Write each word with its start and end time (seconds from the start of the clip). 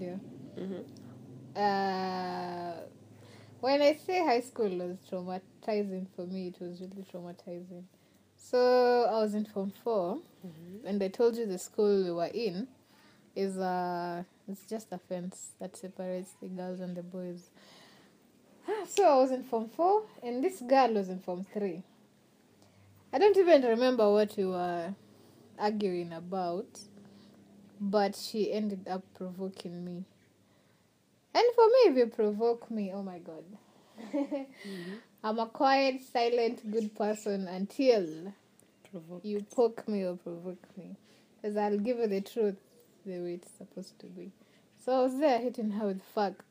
media. 0.00 0.20
Mhm. 0.56 0.84
Uh, 1.56 2.80
when 3.60 3.82
I 3.82 3.94
say 3.94 4.24
high 4.24 4.40
school 4.40 4.70
was 4.78 4.96
traumatizing 5.10 6.06
for 6.16 6.26
me, 6.26 6.48
it 6.48 6.60
was 6.60 6.80
really 6.80 7.04
traumatizing. 7.12 7.84
So 8.36 9.04
I 9.04 9.18
was 9.18 9.34
in 9.34 9.44
Form 9.44 9.70
4, 9.84 10.18
and 10.84 11.02
I 11.02 11.08
told 11.08 11.36
you 11.36 11.46
the 11.46 11.58
school 11.58 12.04
we 12.04 12.10
were 12.10 12.30
in 12.32 12.68
is 13.36 13.58
uh, 13.58 14.24
it's 14.48 14.64
just 14.66 14.92
a 14.92 14.98
fence 14.98 15.52
that 15.60 15.76
separates 15.76 16.32
the 16.40 16.48
girls 16.48 16.80
and 16.80 16.96
the 16.96 17.02
boys. 17.02 17.50
So 18.88 19.04
I 19.04 19.16
was 19.16 19.30
in 19.30 19.42
Form 19.42 19.68
4, 19.68 20.02
and 20.22 20.42
this 20.42 20.60
girl 20.60 20.94
was 20.94 21.08
in 21.08 21.20
Form 21.20 21.44
3. 21.52 21.82
I 23.12 23.18
don't 23.18 23.36
even 23.36 23.62
remember 23.62 24.10
what 24.10 24.36
we 24.36 24.46
were 24.46 24.94
arguing 25.58 26.12
about, 26.12 26.80
but 27.80 28.14
she 28.14 28.52
ended 28.52 28.86
up 28.88 29.02
provoking 29.14 29.84
me. 29.84 30.04
And 31.34 31.44
for 31.54 31.66
me, 31.66 31.78
if 31.86 31.96
you 31.96 32.06
provoke 32.06 32.70
me, 32.70 32.92
oh 32.94 33.02
my 33.02 33.18
god. 33.18 33.44
I'm 35.24 35.38
a 35.38 35.46
quiet, 35.46 36.00
silent, 36.12 36.70
good 36.70 36.94
person 36.94 37.46
until 37.48 38.32
Provoke. 38.90 39.24
you 39.24 39.44
poke 39.54 39.86
me 39.88 40.04
or 40.04 40.16
provoke 40.16 40.62
me. 40.76 40.96
Because 41.40 41.56
I'll 41.56 41.78
give 41.78 41.98
you 41.98 42.06
the 42.06 42.20
truth 42.20 42.56
the 43.06 43.18
way 43.20 43.34
it's 43.34 43.50
supposed 43.56 43.98
to 44.00 44.06
be. 44.06 44.30
So 44.84 44.92
I 44.92 45.02
was 45.02 45.18
there 45.18 45.38
hitting 45.38 45.70
her 45.72 45.86
with 45.86 46.02
facts. 46.02 46.44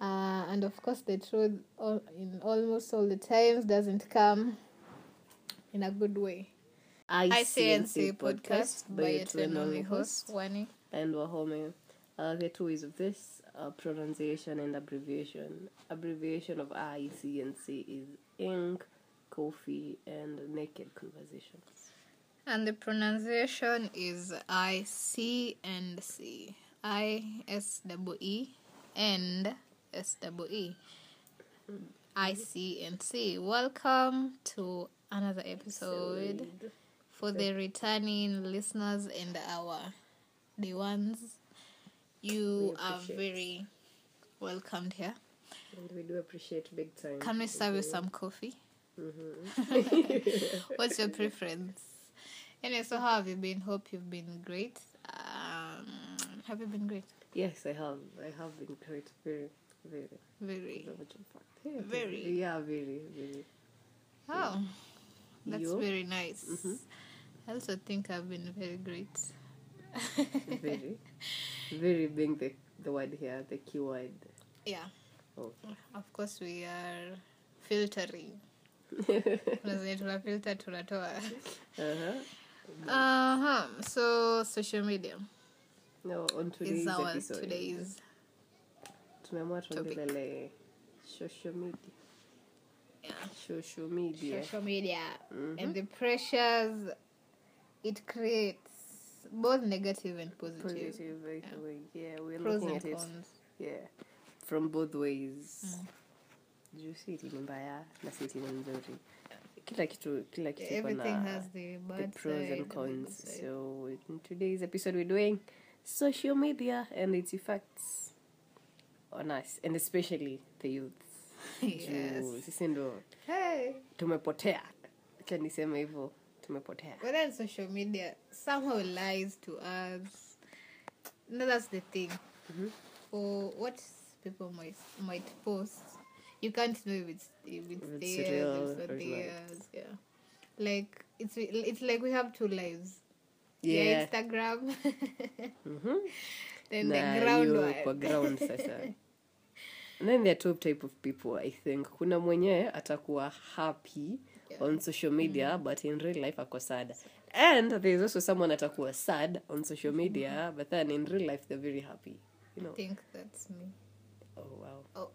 Uh, 0.00 0.46
and 0.48 0.64
of 0.64 0.76
course, 0.82 1.00
the 1.02 1.18
truth 1.18 1.60
all, 1.78 2.02
in 2.18 2.40
almost 2.42 2.92
all 2.94 3.06
the 3.06 3.16
times 3.16 3.64
doesn't 3.66 4.08
come 4.10 4.56
in 5.72 5.82
a 5.82 5.90
good 5.90 6.16
way. 6.16 6.48
ICNC 7.10 8.18
podcast 8.18 8.84
by 8.88 9.24
your 9.34 9.58
only 9.58 9.82
host 9.82 10.30
Wani. 10.32 10.68
and 10.92 11.12
Wahome. 11.12 11.72
Uh, 12.16 12.36
the 12.36 12.48
two 12.48 12.66
ways 12.66 12.84
of 12.84 12.96
this 12.96 13.42
uh, 13.58 13.70
pronunciation 13.70 14.60
and 14.60 14.76
abbreviation. 14.76 15.68
Abbreviation 15.90 16.60
of 16.60 16.68
ICNC 16.68 17.84
is 17.88 18.06
ink, 18.38 18.86
coffee, 19.30 19.98
and 20.06 20.54
naked 20.54 20.94
conversations. 20.94 21.90
And 22.46 22.64
the 22.64 22.74
pronunciation 22.74 23.90
is 23.92 24.32
I 24.48 24.84
C 24.86 25.56
and 25.64 26.00
C. 26.04 26.54
I 26.84 27.24
S 27.48 27.80
double 27.84 28.14
E 28.20 28.50
and 28.94 29.52
S 29.92 30.16
double 30.20 30.46
E. 30.46 30.76
I 32.14 32.34
C 32.34 32.84
and 32.84 33.02
C. 33.02 33.36
Welcome 33.38 34.34
to 34.44 34.88
another 35.10 35.42
episode 35.44 36.70
for 37.20 37.30
the 37.32 37.52
returning 37.52 38.42
listeners 38.42 39.06
and 39.06 39.38
our 39.48 39.78
the 40.58 40.72
ones. 40.74 41.18
You 42.22 42.70
We 42.70 42.76
are 42.82 43.00
very 43.16 43.66
welcomed 44.40 44.94
here. 44.94 45.14
And 45.76 45.90
we 45.94 46.02
do 46.02 46.18
appreciate 46.18 46.74
big 46.74 46.94
time. 46.96 47.20
Can 47.20 47.38
we 47.38 47.46
serve 47.46 47.74
you 47.76 47.82
some 47.82 48.08
coffee? 48.08 48.54
Mhm. 48.98 50.62
What's 50.76 50.98
your 50.98 51.08
preference? 51.08 51.80
Anyway, 52.62 52.82
so 52.82 52.98
how 52.98 53.16
have 53.16 53.28
you 53.28 53.36
been? 53.36 53.60
Hope 53.60 53.88
you've 53.92 54.10
been 54.10 54.42
great. 54.44 54.78
Um, 55.08 55.86
have 56.46 56.60
you 56.60 56.66
been 56.66 56.86
great? 56.86 57.04
yes, 57.34 57.64
I 57.66 57.72
have. 57.72 57.98
I 58.20 58.30
have 58.40 58.58
been 58.58 58.76
great. 58.86 59.08
Very, 59.24 59.48
very. 59.84 60.08
Very. 60.40 60.82
so 60.86 60.92
much 60.98 61.12
in 61.16 61.24
fact. 61.32 61.44
Yeah, 61.64 61.80
Very. 61.82 62.30
Yeah, 62.32 62.58
very, 62.60 63.00
very. 63.14 63.44
Oh, 64.28 64.60
that's 65.46 65.62
You? 65.62 65.78
very 65.80 66.04
nice. 66.04 66.44
Mhm. 66.44 66.78
I 67.50 67.54
also 67.54 67.74
think 67.84 68.10
I've 68.10 68.30
been 68.30 68.54
very 68.56 68.76
great. 68.76 69.08
very, 70.62 70.96
very 71.72 72.06
being 72.06 72.36
the 72.36 72.52
the 72.84 72.92
word 72.92 73.16
here, 73.18 73.44
the 73.50 73.56
keyword. 73.58 74.12
Yeah. 74.64 74.84
Oh. 75.36 75.50
Of 75.96 76.12
course, 76.12 76.38
we 76.40 76.64
are 76.64 77.16
filtering. 77.62 78.38
Tunafilter 79.02 80.54
tunatoa. 80.56 81.10
Uh-huh. 81.76 82.12
Uh-huh. 82.88 83.66
So 83.82 84.44
social 84.44 84.84
media 84.84 85.16
No, 86.04 86.26
on 86.38 86.52
today's 86.52 86.82
is 86.82 86.86
our 86.88 87.08
episode. 87.10 87.40
today's 87.42 87.96
tumeamua 89.28 89.62
tuongelele 89.62 90.50
social 91.18 91.52
media. 91.54 91.90
yeah. 93.02 93.12
Social 93.46 93.88
media. 93.88 94.42
social 94.44 94.62
media 94.62 95.00
Mhm. 95.32 95.58
and 95.58 95.74
the 95.74 95.82
pressures 95.82 96.90
it 97.84 98.06
creates, 98.06 98.70
both 99.32 99.62
negative 99.62 100.18
and 100.18 100.30
positive. 100.38 100.62
Positive, 100.62 101.24
right 101.24 101.44
Yeah. 101.44 102.02
Yeah, 102.02 102.20
we're 102.20 102.38
Pros 102.40 102.62
looking 102.62 102.76
at 102.76 102.84
it. 102.84 102.96
cons. 102.96 103.26
Yeah, 103.58 103.86
from 104.46 104.68
both 104.68 104.94
ways. 104.94 105.64
Mm. 105.78 105.86
Juu 106.80 106.94
si 106.94 107.18
mbaya 107.32 107.84
na 108.04 108.10
si 108.10 108.24
eti 108.24 108.38
ni 108.38 108.46
nzuri. 108.46 108.96
Kila 109.64 109.86
kitu, 109.86 110.24
kila 110.30 110.52
kitu 110.52 110.74
Everything 110.74 111.14
has 111.24 111.48
the 111.52 111.76
the 111.76 112.08
pros 112.08 112.38
side 112.38 112.52
and 112.52 112.68
cons. 112.68 113.38
So 113.40 113.86
in 114.08 114.20
today's 114.20 114.62
episode, 114.62 114.94
we're 114.96 115.04
doing 115.08 115.40
social 115.84 116.34
media 116.34 116.88
and 116.96 117.14
its 117.14 117.34
effects 117.34 118.14
on 119.12 119.30
us, 119.30 119.60
and 119.64 119.76
especially 119.76 120.40
the 120.60 120.68
youth. 120.70 120.92
yes. 121.62 122.24
Sisi 122.44 122.68
ndo 122.68 123.02
Hey. 123.26 123.74
tumepotea. 123.96 124.62
Acha 125.20 125.38
niseme 125.38 125.78
hivyo, 125.78 126.12
tumepotea. 126.54 126.94
But 127.02 127.32
social 127.36 127.68
media 127.68 128.14
somehow 128.30 128.82
lies 128.82 129.36
to 129.42 129.58
us. 129.58 130.36
No, 131.28 131.46
that's 131.46 131.68
the 131.68 131.80
thing. 131.80 132.10
For 133.10 133.50
what 133.56 133.80
people 134.24 134.52
might 134.52 134.76
might 135.00 135.24
post, 135.44 135.80
you 136.40 136.50
can't 136.52 136.84
know 136.86 136.94
if 136.94 137.08
it's 137.08 137.28
if 137.46 137.70
it's, 137.70 137.82
If 137.84 138.02
it's 138.02 138.16
theirs, 138.16 138.30
real 138.30 138.70
it's 138.80 139.04
theirs. 139.04 139.68
Yeah, 139.72 139.82
like 140.58 141.04
it's 141.18 141.34
it's 141.36 141.82
like 141.82 142.02
we 142.02 142.10
have 142.10 142.32
two 142.36 142.48
lives. 142.48 142.96
Yeah. 143.62 144.06
Instagram, 144.06 144.74
Mhm. 145.66 145.98
then 146.70 146.88
Na 146.88 147.14
the 147.14 147.20
ground 147.20 147.56
one. 147.56 147.74
kwa 147.82 147.94
ground 147.94 148.38
sasa 148.38 148.80
and 150.00 150.08
then 150.08 150.24
there 150.24 150.32
are 150.32 150.38
two 150.38 150.54
type 150.54 150.82
of 150.82 150.92
people 151.02 151.36
i 151.36 151.50
think 151.50 151.86
kuna 151.88 152.18
mwenyewe 152.18 152.68
atakuwa 152.70 153.28
happy 153.30 154.00
Yeah. 154.00 154.18
On 154.60 154.80
social 154.80 155.12
media 155.12 155.58
but 155.58 155.84
in 155.84 155.98
real 155.98 156.22
life 156.22 156.38
ako 156.42 156.58
sad 156.58 156.94
and 157.34 157.70
there 157.82 157.94
is 157.94 158.02
also 158.02 158.20
someone 158.20 158.52
atakuwa 158.54 158.92
sad 158.92 159.40
on 159.48 159.64
social 159.64 159.92
media 159.92 160.52
but 160.56 160.70
then 160.70 160.90
in 160.90 161.04
real 161.06 161.26
life 161.26 161.40
they're 161.48 161.62
very 161.62 161.80
happy 161.80 162.16
you 162.56 162.62
know 162.62 162.72
I 162.72 162.76
think 162.76 162.98
that's 163.12 163.50
me. 163.50 163.66
oh 164.36 164.58
wow 164.62 164.84
Oh, 164.96 165.10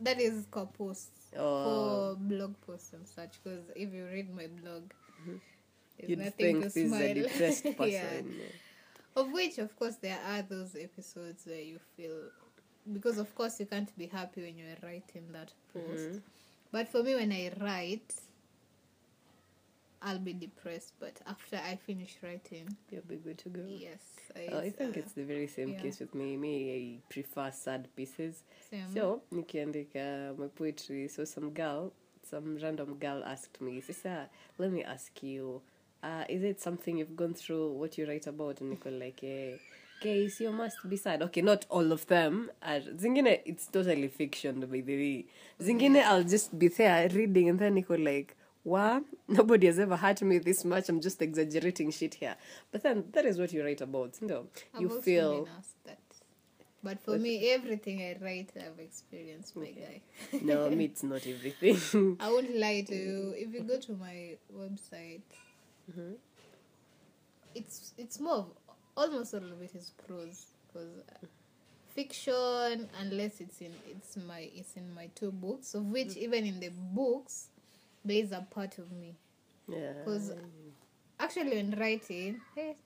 that 0.00 0.20
is 0.20 0.46
for 0.50 0.66
posts. 0.66 1.28
Oh. 1.36 1.64
For 1.64 2.16
blog 2.16 2.54
posts 2.66 2.92
and 2.94 3.06
such. 3.06 3.36
Because 3.44 3.64
if 3.76 3.92
you 3.92 4.06
read 4.06 4.34
my 4.34 4.46
blog, 4.46 4.82
there's 4.88 5.28
Mm-hmm. 5.28 6.10
you'd 6.10 6.18
nothing 6.18 6.32
think 6.32 6.58
to 6.58 6.64
this 6.64 6.76
is 6.76 6.92
a 6.92 7.14
depressed 7.14 7.64
person 7.76 8.24
yeah. 8.38 9.20
Of 9.20 9.32
which, 9.32 9.58
of 9.58 9.76
course, 9.76 9.96
there 9.96 10.18
are 10.24 10.42
those 10.42 10.76
episodes 10.76 11.44
where 11.44 11.60
you 11.60 11.78
feel. 11.96 12.30
Because, 12.92 13.18
of 13.18 13.34
course, 13.34 13.60
you 13.60 13.66
can't 13.66 13.90
be 13.98 14.06
happy 14.06 14.42
when 14.42 14.56
you're 14.56 14.78
writing 14.82 15.26
that 15.32 15.50
post. 15.74 16.08
Mhm. 16.08 16.22
But 16.72 16.88
for 16.88 17.02
me, 17.02 17.14
when 17.16 17.32
I 17.32 17.50
write, 17.60 18.14
I'll 20.02 20.18
be 20.18 20.32
depressed. 20.32 20.92
But 21.00 21.20
after 21.26 21.56
I 21.56 21.76
finish 21.76 22.16
writing, 22.22 22.76
you'll 22.90 23.02
be 23.02 23.16
good 23.16 23.38
to 23.38 23.48
go 23.48 23.62
yes. 23.66 24.00
I, 24.36 24.48
Oh, 24.52 24.58
I 24.58 24.70
think 24.70 24.96
uh, 24.96 25.00
it's 25.00 25.12
the 25.12 25.24
very 25.24 25.46
same 25.46 25.70
yeah. 25.70 25.80
case 25.80 26.00
with 26.00 26.14
me. 26.14 26.36
Me, 26.36 27.00
I 27.00 27.12
prefer 27.12 27.50
sad 27.50 27.88
pieces. 27.96 28.42
same. 28.70 28.84
So, 28.94 29.22
nikiandika 29.32 30.38
my 30.38 30.46
poetry, 30.48 31.08
so 31.08 31.24
some 31.24 31.50
girl, 31.50 31.92
some 32.22 32.58
random 32.62 32.94
girl 32.98 33.22
asked 33.24 33.60
me, 33.60 33.80
Sister, 33.80 34.28
let 34.58 34.70
me 34.70 34.84
ask 34.84 35.22
you, 35.22 35.60
uh, 36.02 36.24
is 36.28 36.42
it 36.42 36.60
something 36.60 36.98
you've 36.98 37.16
gone 37.16 37.34
through 37.34 37.72
what 37.72 37.98
you 37.98 38.06
write 38.06 38.26
about? 38.26 38.60
And 38.60 38.70
Nicole 38.70 38.92
like, 38.92 39.24
eh, 39.24 39.56
guys, 40.02 40.38
you 40.40 40.52
must 40.52 40.88
be 40.88 40.96
sad. 40.96 41.22
Okay, 41.22 41.40
not 41.42 41.66
all 41.70 41.90
of 41.90 42.06
them. 42.06 42.50
Are, 42.62 42.80
zingine, 42.80 43.40
it's 43.44 43.66
totally 43.66 44.06
fiction, 44.08 44.60
by 44.60 44.80
the 44.80 44.96
way. 44.96 45.24
Zingine, 45.60 46.02
I'll 46.04 46.22
just 46.22 46.56
be 46.56 46.68
there 46.68 47.08
reading, 47.08 47.48
and 47.48 47.58
then 47.58 47.74
Nicole 47.74 47.98
like, 47.98 48.36
wow, 48.68 49.02
nobody 49.28 49.66
has 49.66 49.78
ever 49.78 49.96
hurt 49.96 50.22
me 50.22 50.38
this 50.38 50.64
much. 50.64 50.88
I'm 50.88 51.00
just 51.00 51.20
exaggerating 51.22 51.90
shit 51.90 52.14
here. 52.14 52.36
But 52.70 52.82
then 52.82 53.04
that 53.12 53.24
is 53.24 53.38
what 53.38 53.52
you 53.52 53.64
write 53.64 53.80
about. 53.80 54.20
No, 54.20 54.46
I've 54.74 54.80
you 54.82 55.00
feel 55.00 55.48
that. 55.84 55.96
But 56.80 57.00
for 57.00 57.18
me, 57.18 57.50
everything 57.50 58.00
I 58.02 58.16
write, 58.24 58.50
I've 58.56 58.78
experienced, 58.78 59.56
my 59.56 59.66
guy. 59.72 60.00
no, 60.42 60.70
me, 60.70 60.84
it's 60.84 61.02
not 61.02 61.26
everything. 61.26 62.16
I 62.20 62.28
won't 62.30 62.54
lie 62.54 62.82
to 62.82 62.94
you. 62.94 63.34
If 63.36 63.52
you 63.52 63.62
go 63.62 63.78
to 63.80 63.92
my 63.94 64.36
website, 64.56 65.22
Mhm. 65.90 66.14
it's 67.54 67.94
it's 67.98 68.20
more 68.20 68.34
of, 68.36 68.46
almost 68.96 69.34
all 69.34 69.40
of 69.52 69.60
it 69.62 69.74
is 69.74 69.90
prose 70.06 70.46
because 70.66 70.90
fiction, 71.94 72.88
unless 73.00 73.40
it's 73.40 73.60
in 73.60 73.72
it's 73.90 74.16
my 74.16 74.48
it's 74.54 74.76
in 74.76 74.94
my 74.94 75.08
two 75.14 75.32
books, 75.32 75.74
of 75.74 75.84
which 75.86 76.16
even 76.16 76.44
in 76.44 76.60
the 76.60 76.68
books 76.70 77.48
there 78.04 78.16
is 78.24 78.32
a 78.32 78.46
part 78.50 78.78
of 78.78 78.90
me. 78.92 79.16
yeah. 79.68 79.92
Actually, 81.20 81.50
when 81.56 81.70
writing, 81.78 82.40
hey, 82.54 82.76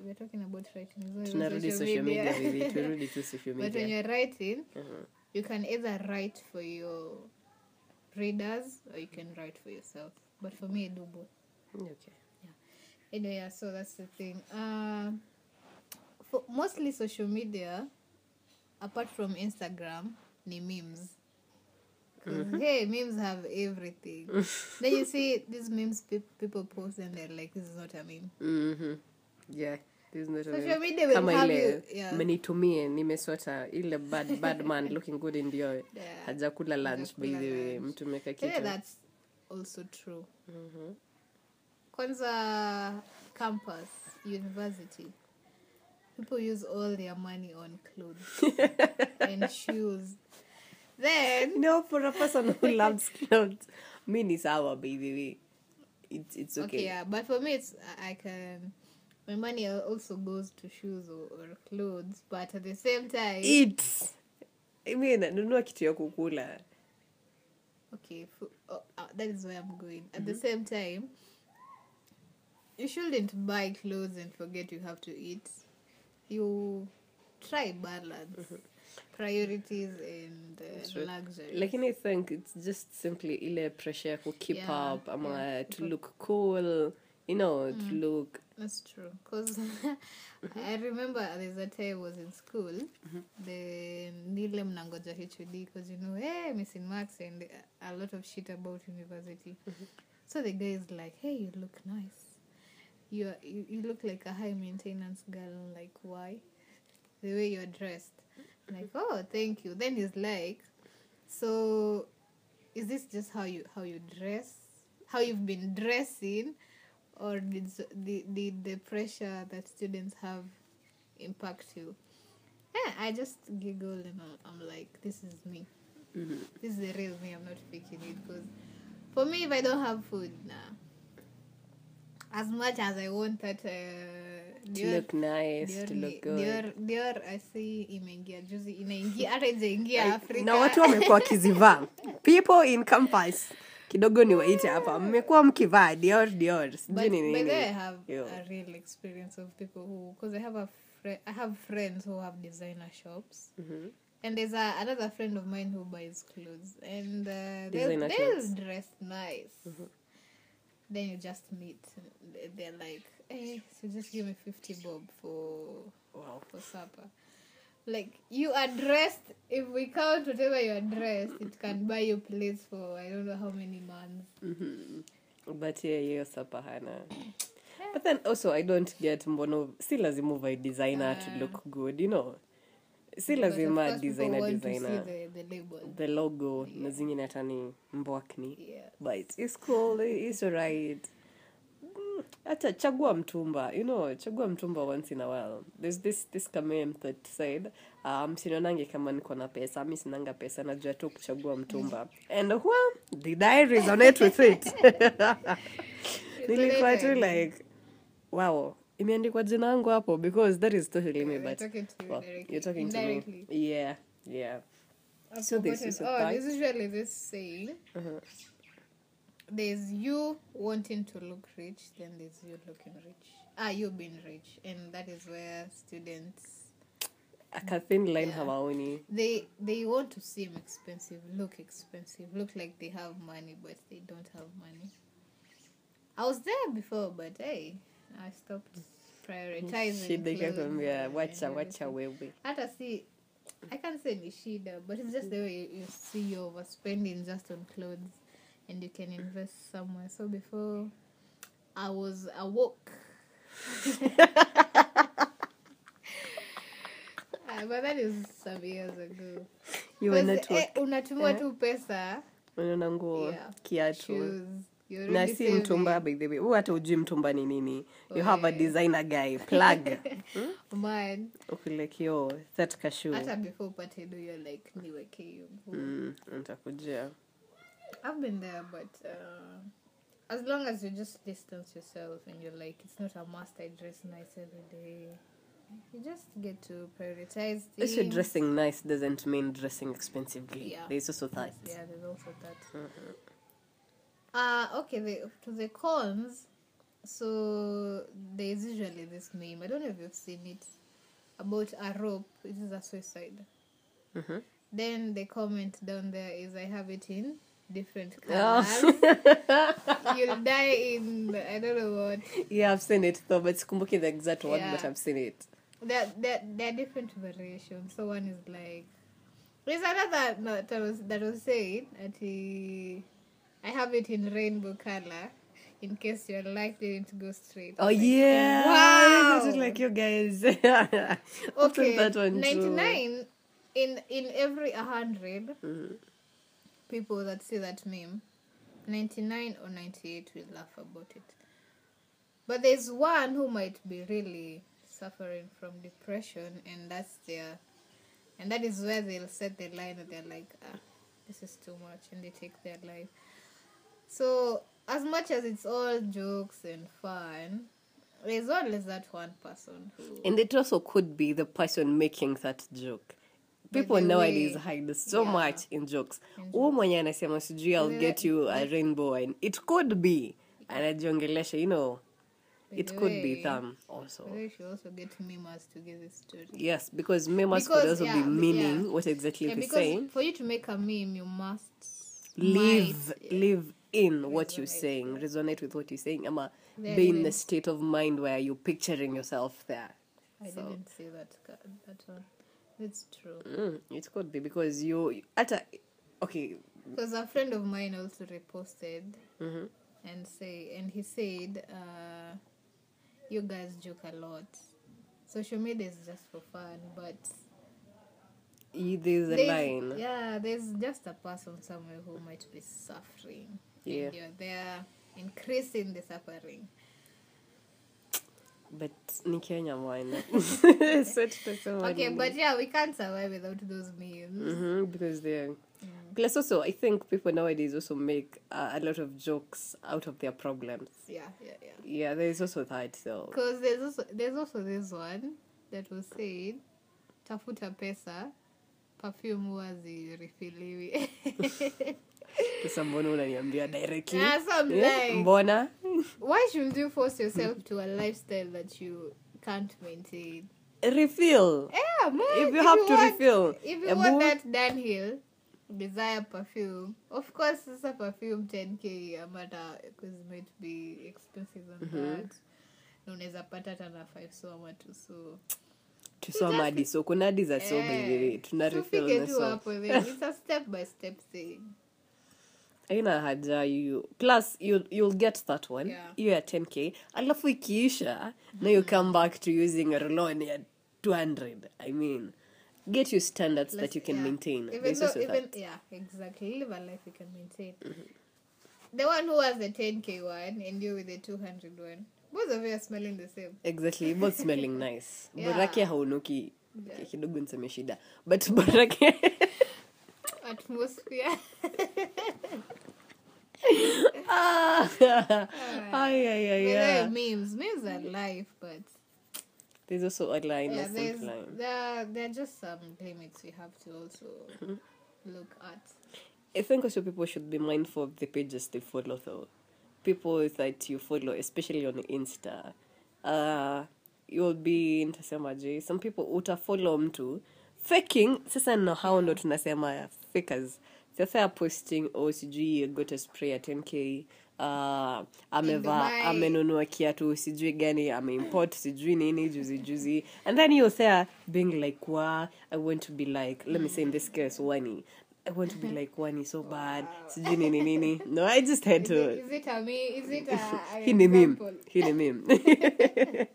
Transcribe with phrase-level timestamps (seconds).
[0.00, 2.60] we're talking about writing tunarudi social media baby.
[2.74, 3.88] Turudi tu social but when media.
[4.00, 5.04] you're writing Mhm.
[5.34, 7.18] you can either write for your
[8.16, 10.12] readers or you can write for yourself.
[10.40, 11.28] But for me I do both.
[11.74, 12.14] Okay.
[13.12, 14.40] Anyway yeah, so that's the thing.
[14.54, 15.12] Uh,
[16.30, 17.86] for mostly social media
[18.80, 20.14] apart from instagram
[20.46, 21.20] ni memes
[22.24, 24.26] 'Cause, hey memes have everything.
[24.80, 28.04] Then you see these memes pe- people post and they're like this is not a
[28.04, 28.30] meme.
[28.40, 28.98] Mhm.
[29.48, 29.78] yeah
[30.12, 30.80] This is not a social meme.
[30.80, 32.12] media will kama ile yeah.
[32.88, 35.50] nimeswata ile bad, bad man looking good in
[35.94, 36.26] Yeah.
[36.26, 37.78] hajakula lunch by the way.
[37.80, 38.96] mtumeka yeah, that's
[39.50, 40.24] also true.
[41.92, 43.02] Kwanza
[43.34, 43.88] campus
[44.24, 45.06] university.
[46.16, 48.42] People use all their money on clothes
[49.20, 50.16] and shoes
[51.02, 53.66] then no for a person who loves clothes.
[54.06, 55.36] Mi ni sawa by
[56.10, 56.84] it's, it's okay, okay.
[56.84, 58.72] yeah but for me it's I- i can
[59.26, 63.82] my money also goes to shoes or, or clothes but at the same time eat
[64.86, 66.58] mi nanunua kitu ya kukula.
[67.94, 70.02] Okay fu- oh, uh, that is where i'm going.
[70.14, 71.08] At the same time
[72.78, 75.48] you shouldn't buy clothes and forget you have to eat.
[76.28, 76.88] You
[77.40, 78.52] try balance
[79.16, 84.56] priorities and uh, luxury lakini i think it's just simply ile pressure ya ku keep
[84.56, 86.92] Yeah, up ama yeah, to look cool
[87.28, 89.10] you know to mm, look That's true.
[89.24, 90.58] Because mm-hmm.
[90.64, 93.18] I remember there's a time I was in school, mm-hmm.
[93.44, 97.44] the nile mnangoja HOD because you know, hey, missing marks and
[97.82, 99.56] a lot of shit about university.
[99.68, 99.84] Mm-hmm.
[100.26, 102.36] So the guy is like, hey, you look nice.
[103.10, 105.42] You, are, you you look like a high maintenance girl.
[105.42, 106.36] I'm like, why?
[107.22, 108.21] The way you're dressed.
[108.70, 109.74] Like, oh, thank you.
[109.74, 110.60] Then he's like,
[111.26, 112.06] so
[112.74, 114.54] is this just how you how you dress?
[115.06, 116.54] How you've been dressing?
[117.16, 118.24] or did s- the,
[118.62, 120.44] the pressure that students have
[121.20, 121.94] impact you?
[122.74, 125.66] Yeah, I just giggle and I'm, like, this is me.
[126.60, 127.32] This is the real me.
[127.32, 128.44] I'm not faking it because
[129.14, 130.54] for me, if I don't have food, nah.
[132.32, 133.68] As much as I want that, uh,
[134.66, 139.30] Dior- look nice Dior to ni- look good Dior, Dior I see imeingia juzi inaingia
[139.30, 140.44] hata ijaingia Afrika.
[140.44, 141.86] na watu wamekuwa wakizivaa
[142.22, 143.48] people in campus
[143.88, 147.72] kidogo ni waite hapa mmekuwa mkivaa dior dior sijui but, ni but then I nini
[147.72, 148.26] have Yo.
[148.26, 150.68] a real experience of people who, because I have a
[151.02, 153.90] friend, I have friends who have designer shops, Mhm.
[154.22, 158.30] and there's a, another friend of mine who buys clothes, and uh, they'll, Designer they'll
[158.30, 158.54] clothes.
[158.54, 159.76] dress nice.
[160.92, 165.02] Then you just meet, and they- they're like, "Hey, so just give me fifty bob
[165.20, 165.68] for
[166.14, 166.40] Wow.
[166.50, 167.04] for supper."
[167.86, 169.32] Like you are dressed.
[169.50, 173.24] If we count whatever you are dressed, it can buy you place for I don't
[173.26, 174.26] know how many months.
[174.42, 175.02] Mhm.
[175.46, 177.02] but yeah hiyo supper, Hannah.
[177.92, 181.38] but then also i don't get mbono si lazima uvae designer to Ah.
[181.38, 182.34] look good you know
[183.18, 185.80] si lazima designer designer the, the label.
[185.96, 188.90] the logo na zingine hata ni mbwakni Yeah.
[189.00, 191.06] but it's cool it's alright
[192.44, 193.72] Hata chagua mtumba.
[193.72, 195.64] You know chagua mtumba once in a while.
[195.80, 197.72] There's this this kamem that said
[198.04, 202.08] um sinonange kama niko na pesa mi sinanga pesa najua tu kuchagua mtumba.
[202.30, 204.64] And well did i resonate with it.
[206.48, 207.64] Nilikuwa tu like
[208.32, 211.60] wow imeandikwa jina yangu hapo because that is totally me but
[212.08, 213.46] well, you're talking to me.
[213.48, 213.96] yeah
[214.26, 214.60] yeah.
[215.34, 216.30] I've So this is a oh, fact.
[216.30, 217.70] there's usually this saying.
[217.96, 218.20] Uh-huh.
[219.54, 223.28] There's you wanting to look rich, then there's you looking rich.
[223.58, 226.42] Ah, you being rich, and that is where students
[227.70, 228.38] a thin line Yeah.
[228.38, 233.76] hawaoni they they want to seem expensive, look expensive, look like they have money, but
[233.90, 234.90] they don't have money.
[236.16, 237.74] I was there before, but hey,
[238.26, 238.78] I stopped
[239.28, 240.06] prioritizing.
[240.06, 243.04] shida ikakwambia and wacha wacha wewe hata si
[243.70, 247.24] i can't say ni shida but it's just the way you, you see you overspending
[247.26, 248.21] just on clothes
[248.68, 250.08] and you can invest somewhere.
[250.08, 250.86] So before
[251.76, 252.90] i was awoke.
[257.48, 258.14] Uh, but that is
[258.44, 259.46] some years ago.
[260.00, 261.38] You were not eh, unatumia yeah.
[261.38, 262.22] tu pesa.
[262.56, 263.50] Unaona nguo Yeah.
[263.62, 264.46] kiatu.
[264.90, 266.38] Na si mtumba by the way.
[266.38, 267.86] Huu hata ujui mtumba ni nini.
[268.14, 269.88] You have a designer guy plug.
[270.72, 273.12] Man ukilekio that kashu.
[273.12, 277.10] Hata before upate do you're like niweke hiyo mm, nitakujia
[278.04, 282.76] I've been there, but uh, as long as you just distance yourself and you're like,
[282.84, 283.54] it's not a must.
[283.60, 285.08] I dress nice every day.
[285.92, 287.96] You just get to prioritize things.
[287.96, 290.80] also dressing nice doesn't mean dressing expensively Yeah.
[290.88, 292.56] there's also that Yeah, there's also that.
[294.34, 294.98] Uh, okay.
[295.00, 296.46] The, to the cons,
[297.04, 298.04] so
[298.34, 299.62] there's usually this meme.
[299.62, 300.64] I don't know if you've seen it
[301.38, 302.28] about a rope.
[302.44, 303.44] It is a suicide.
[304.16, 304.38] Mm-hmm.
[304.72, 307.36] Then the comment down there is I have it in
[307.72, 308.32] different Oh.
[308.32, 310.16] colors.
[310.18, 312.20] You'll die in I don't know what.
[312.50, 315.46] yeah, I've seen it though, but sikumbuki the exact one, but I've seen it.
[315.80, 317.94] There, there, there are different variations.
[317.96, 318.84] So one is like
[319.64, 323.02] there's another no, that was that was saying that he,
[323.64, 325.30] I have it in rainbow color
[325.80, 327.74] in case your life didn't go straight.
[327.78, 328.66] Oh Like, yeah!
[328.66, 329.44] Wow.
[329.44, 330.44] Just like you guys.
[331.58, 333.26] Okay, that one ninety nine
[333.74, 335.96] in in every hundred Mhm.
[336.92, 338.20] People that see that meme,
[338.86, 341.22] ninety nine or ninety eight will laugh about it.
[342.46, 347.58] But there's one who might be really suffering from depression, and that's their,
[348.38, 350.78] and that is where they'll set the line and they're like, ah,
[351.26, 353.08] this is too much, and they take their life.
[354.06, 357.62] So as much as it's all jokes and fun,
[358.26, 362.66] there's always that one person who And it also could be the person making that
[362.74, 363.14] joke.
[363.72, 365.32] People the nowadays way, hide so yeah.
[365.32, 366.20] much in jokes.
[366.38, 370.34] In Huyu mwenye anasema sijui I'll get you a rainbow and it could be
[370.68, 371.98] anajiongelesha, you know,
[372.70, 374.24] it the could be them also.
[374.56, 376.48] Should also get memers to get this story.
[376.52, 378.90] Yes, because memes could also yeah, be meaning yeah.
[378.92, 380.08] what exactly Yeah, because saying.
[380.08, 381.62] for you to make a meme, you must
[382.36, 386.26] Live, live in what you're saying, resonate with what you're saying.
[386.26, 389.90] Ama There be in the state of mind where you're picturing yourself there.
[390.40, 392.24] I So- didn't see that that one.
[392.84, 393.40] It's true.
[393.46, 395.62] Mm, it could be because you at a
[396.22, 396.56] okay.
[396.90, 399.04] Because a friend of mine also reposted
[399.40, 399.68] mhm.
[400.04, 402.36] and say and he said, uh,
[403.30, 404.46] "You guys joke a lot.
[405.26, 407.14] Social media is just for fun, but
[408.74, 409.98] There's a there's- line.
[409.98, 414.06] yeah, there's just a person somewhere who might be suffering, Yeah.
[414.06, 414.84] and you're there
[415.16, 416.68] increasing the suffering."
[418.72, 418.90] But
[419.26, 419.76] ni Kenya.
[419.76, 424.40] So Okay, but yeah, we can't survive without those memes.
[424.40, 425.50] Mhm, because they're
[425.82, 426.14] Mm.
[426.14, 430.16] plus also I think people nowadays also make uh, a lot of jokes out of
[430.20, 430.90] their problems.
[431.08, 431.72] Yeah, yeah, yeah.
[431.84, 432.94] Yeah, there's also that.
[432.94, 435.34] So Because there's also there's also this one
[435.72, 436.60] that was said,
[437.28, 438.30] tafuta pesa,
[438.98, 441.10] perfume huwa zirefiliwi.
[442.62, 444.18] sasa mbona unaniambia directly?
[444.18, 445.68] Yeah, so I'm like- mbona?
[446.20, 450.44] Why should you force yourself to a lifestyle that you can't maintain?
[450.82, 451.70] Refill.
[451.72, 452.48] Yeah, man.
[452.48, 455.18] If you have to want, refill, if you want that downhill,
[455.70, 456.94] desire perfume.
[457.10, 462.16] Of course, it's a perfume 10k amata because it might be expensive on Mhm.
[462.16, 462.32] that.
[463.06, 465.38] Na unaweza pata hata na 5 so ama tu so
[466.20, 470.66] tusoma hadi so kuna hadi za so the tuna refill na so it's a step
[470.66, 471.60] by step thing
[472.92, 475.90] aina haja you plus you, you'll get that one.
[475.90, 476.16] Yeah.
[476.16, 480.58] hiyo ya 10k alafu ikiisha na you come back to using a rolon ya
[481.02, 482.32] 200 i mean
[482.86, 484.24] get your standards that you can yeah.
[484.24, 484.68] maintain.
[484.74, 485.56] Even though even that.
[485.56, 486.58] yeah exactly.
[486.58, 487.74] Live a life you can maintain.
[488.96, 492.62] The one who has the 10k one and you with the 200 one both of
[492.64, 493.56] you are smelling the same.
[493.64, 494.14] Exactly.
[494.14, 495.28] Both smelling nice.
[495.34, 495.52] Yeah.
[495.52, 496.52] borake haunuki.
[496.88, 497.06] Yeah.
[497.10, 497.96] kidogo niseme shida.
[498.26, 499.14] But borake
[500.50, 501.38] atmosphere
[504.28, 505.48] ah, ay,
[505.92, 506.64] But yeah.
[506.64, 508.80] they're memes memes are life but
[509.86, 513.70] there's also a line yeah there's line there there are just some limits we have
[513.84, 514.26] to also
[514.62, 514.74] Mm-hmm.
[515.34, 515.80] look at
[516.54, 519.46] I think also people should be mindful of the pages they follow though.
[520.04, 522.74] People that you follow, especially on Insta.
[523.24, 523.84] Uh,
[524.28, 525.82] you'll be ntasemaje some maji.
[525.82, 527.40] Some people utafollow mtu
[527.82, 530.78] faking sasa no hao ndo tunasema fakers
[531.16, 534.24] sasa ya posting oh sijui a 10k
[534.58, 540.24] uh, amevaa amenunua kiatu sijui gani ameimport sijui nini juzi juzi.
[540.44, 544.02] And then you're there being like wa i want to be like let me say
[544.02, 545.04] in this case wani.
[545.44, 548.20] I want to be like wani so bad sijui nini nini.
[548.26, 550.54] No i just had is to it, is it a me is it a,
[550.96, 551.56] a hii ni meme.
[551.88, 552.42] hii ni meme.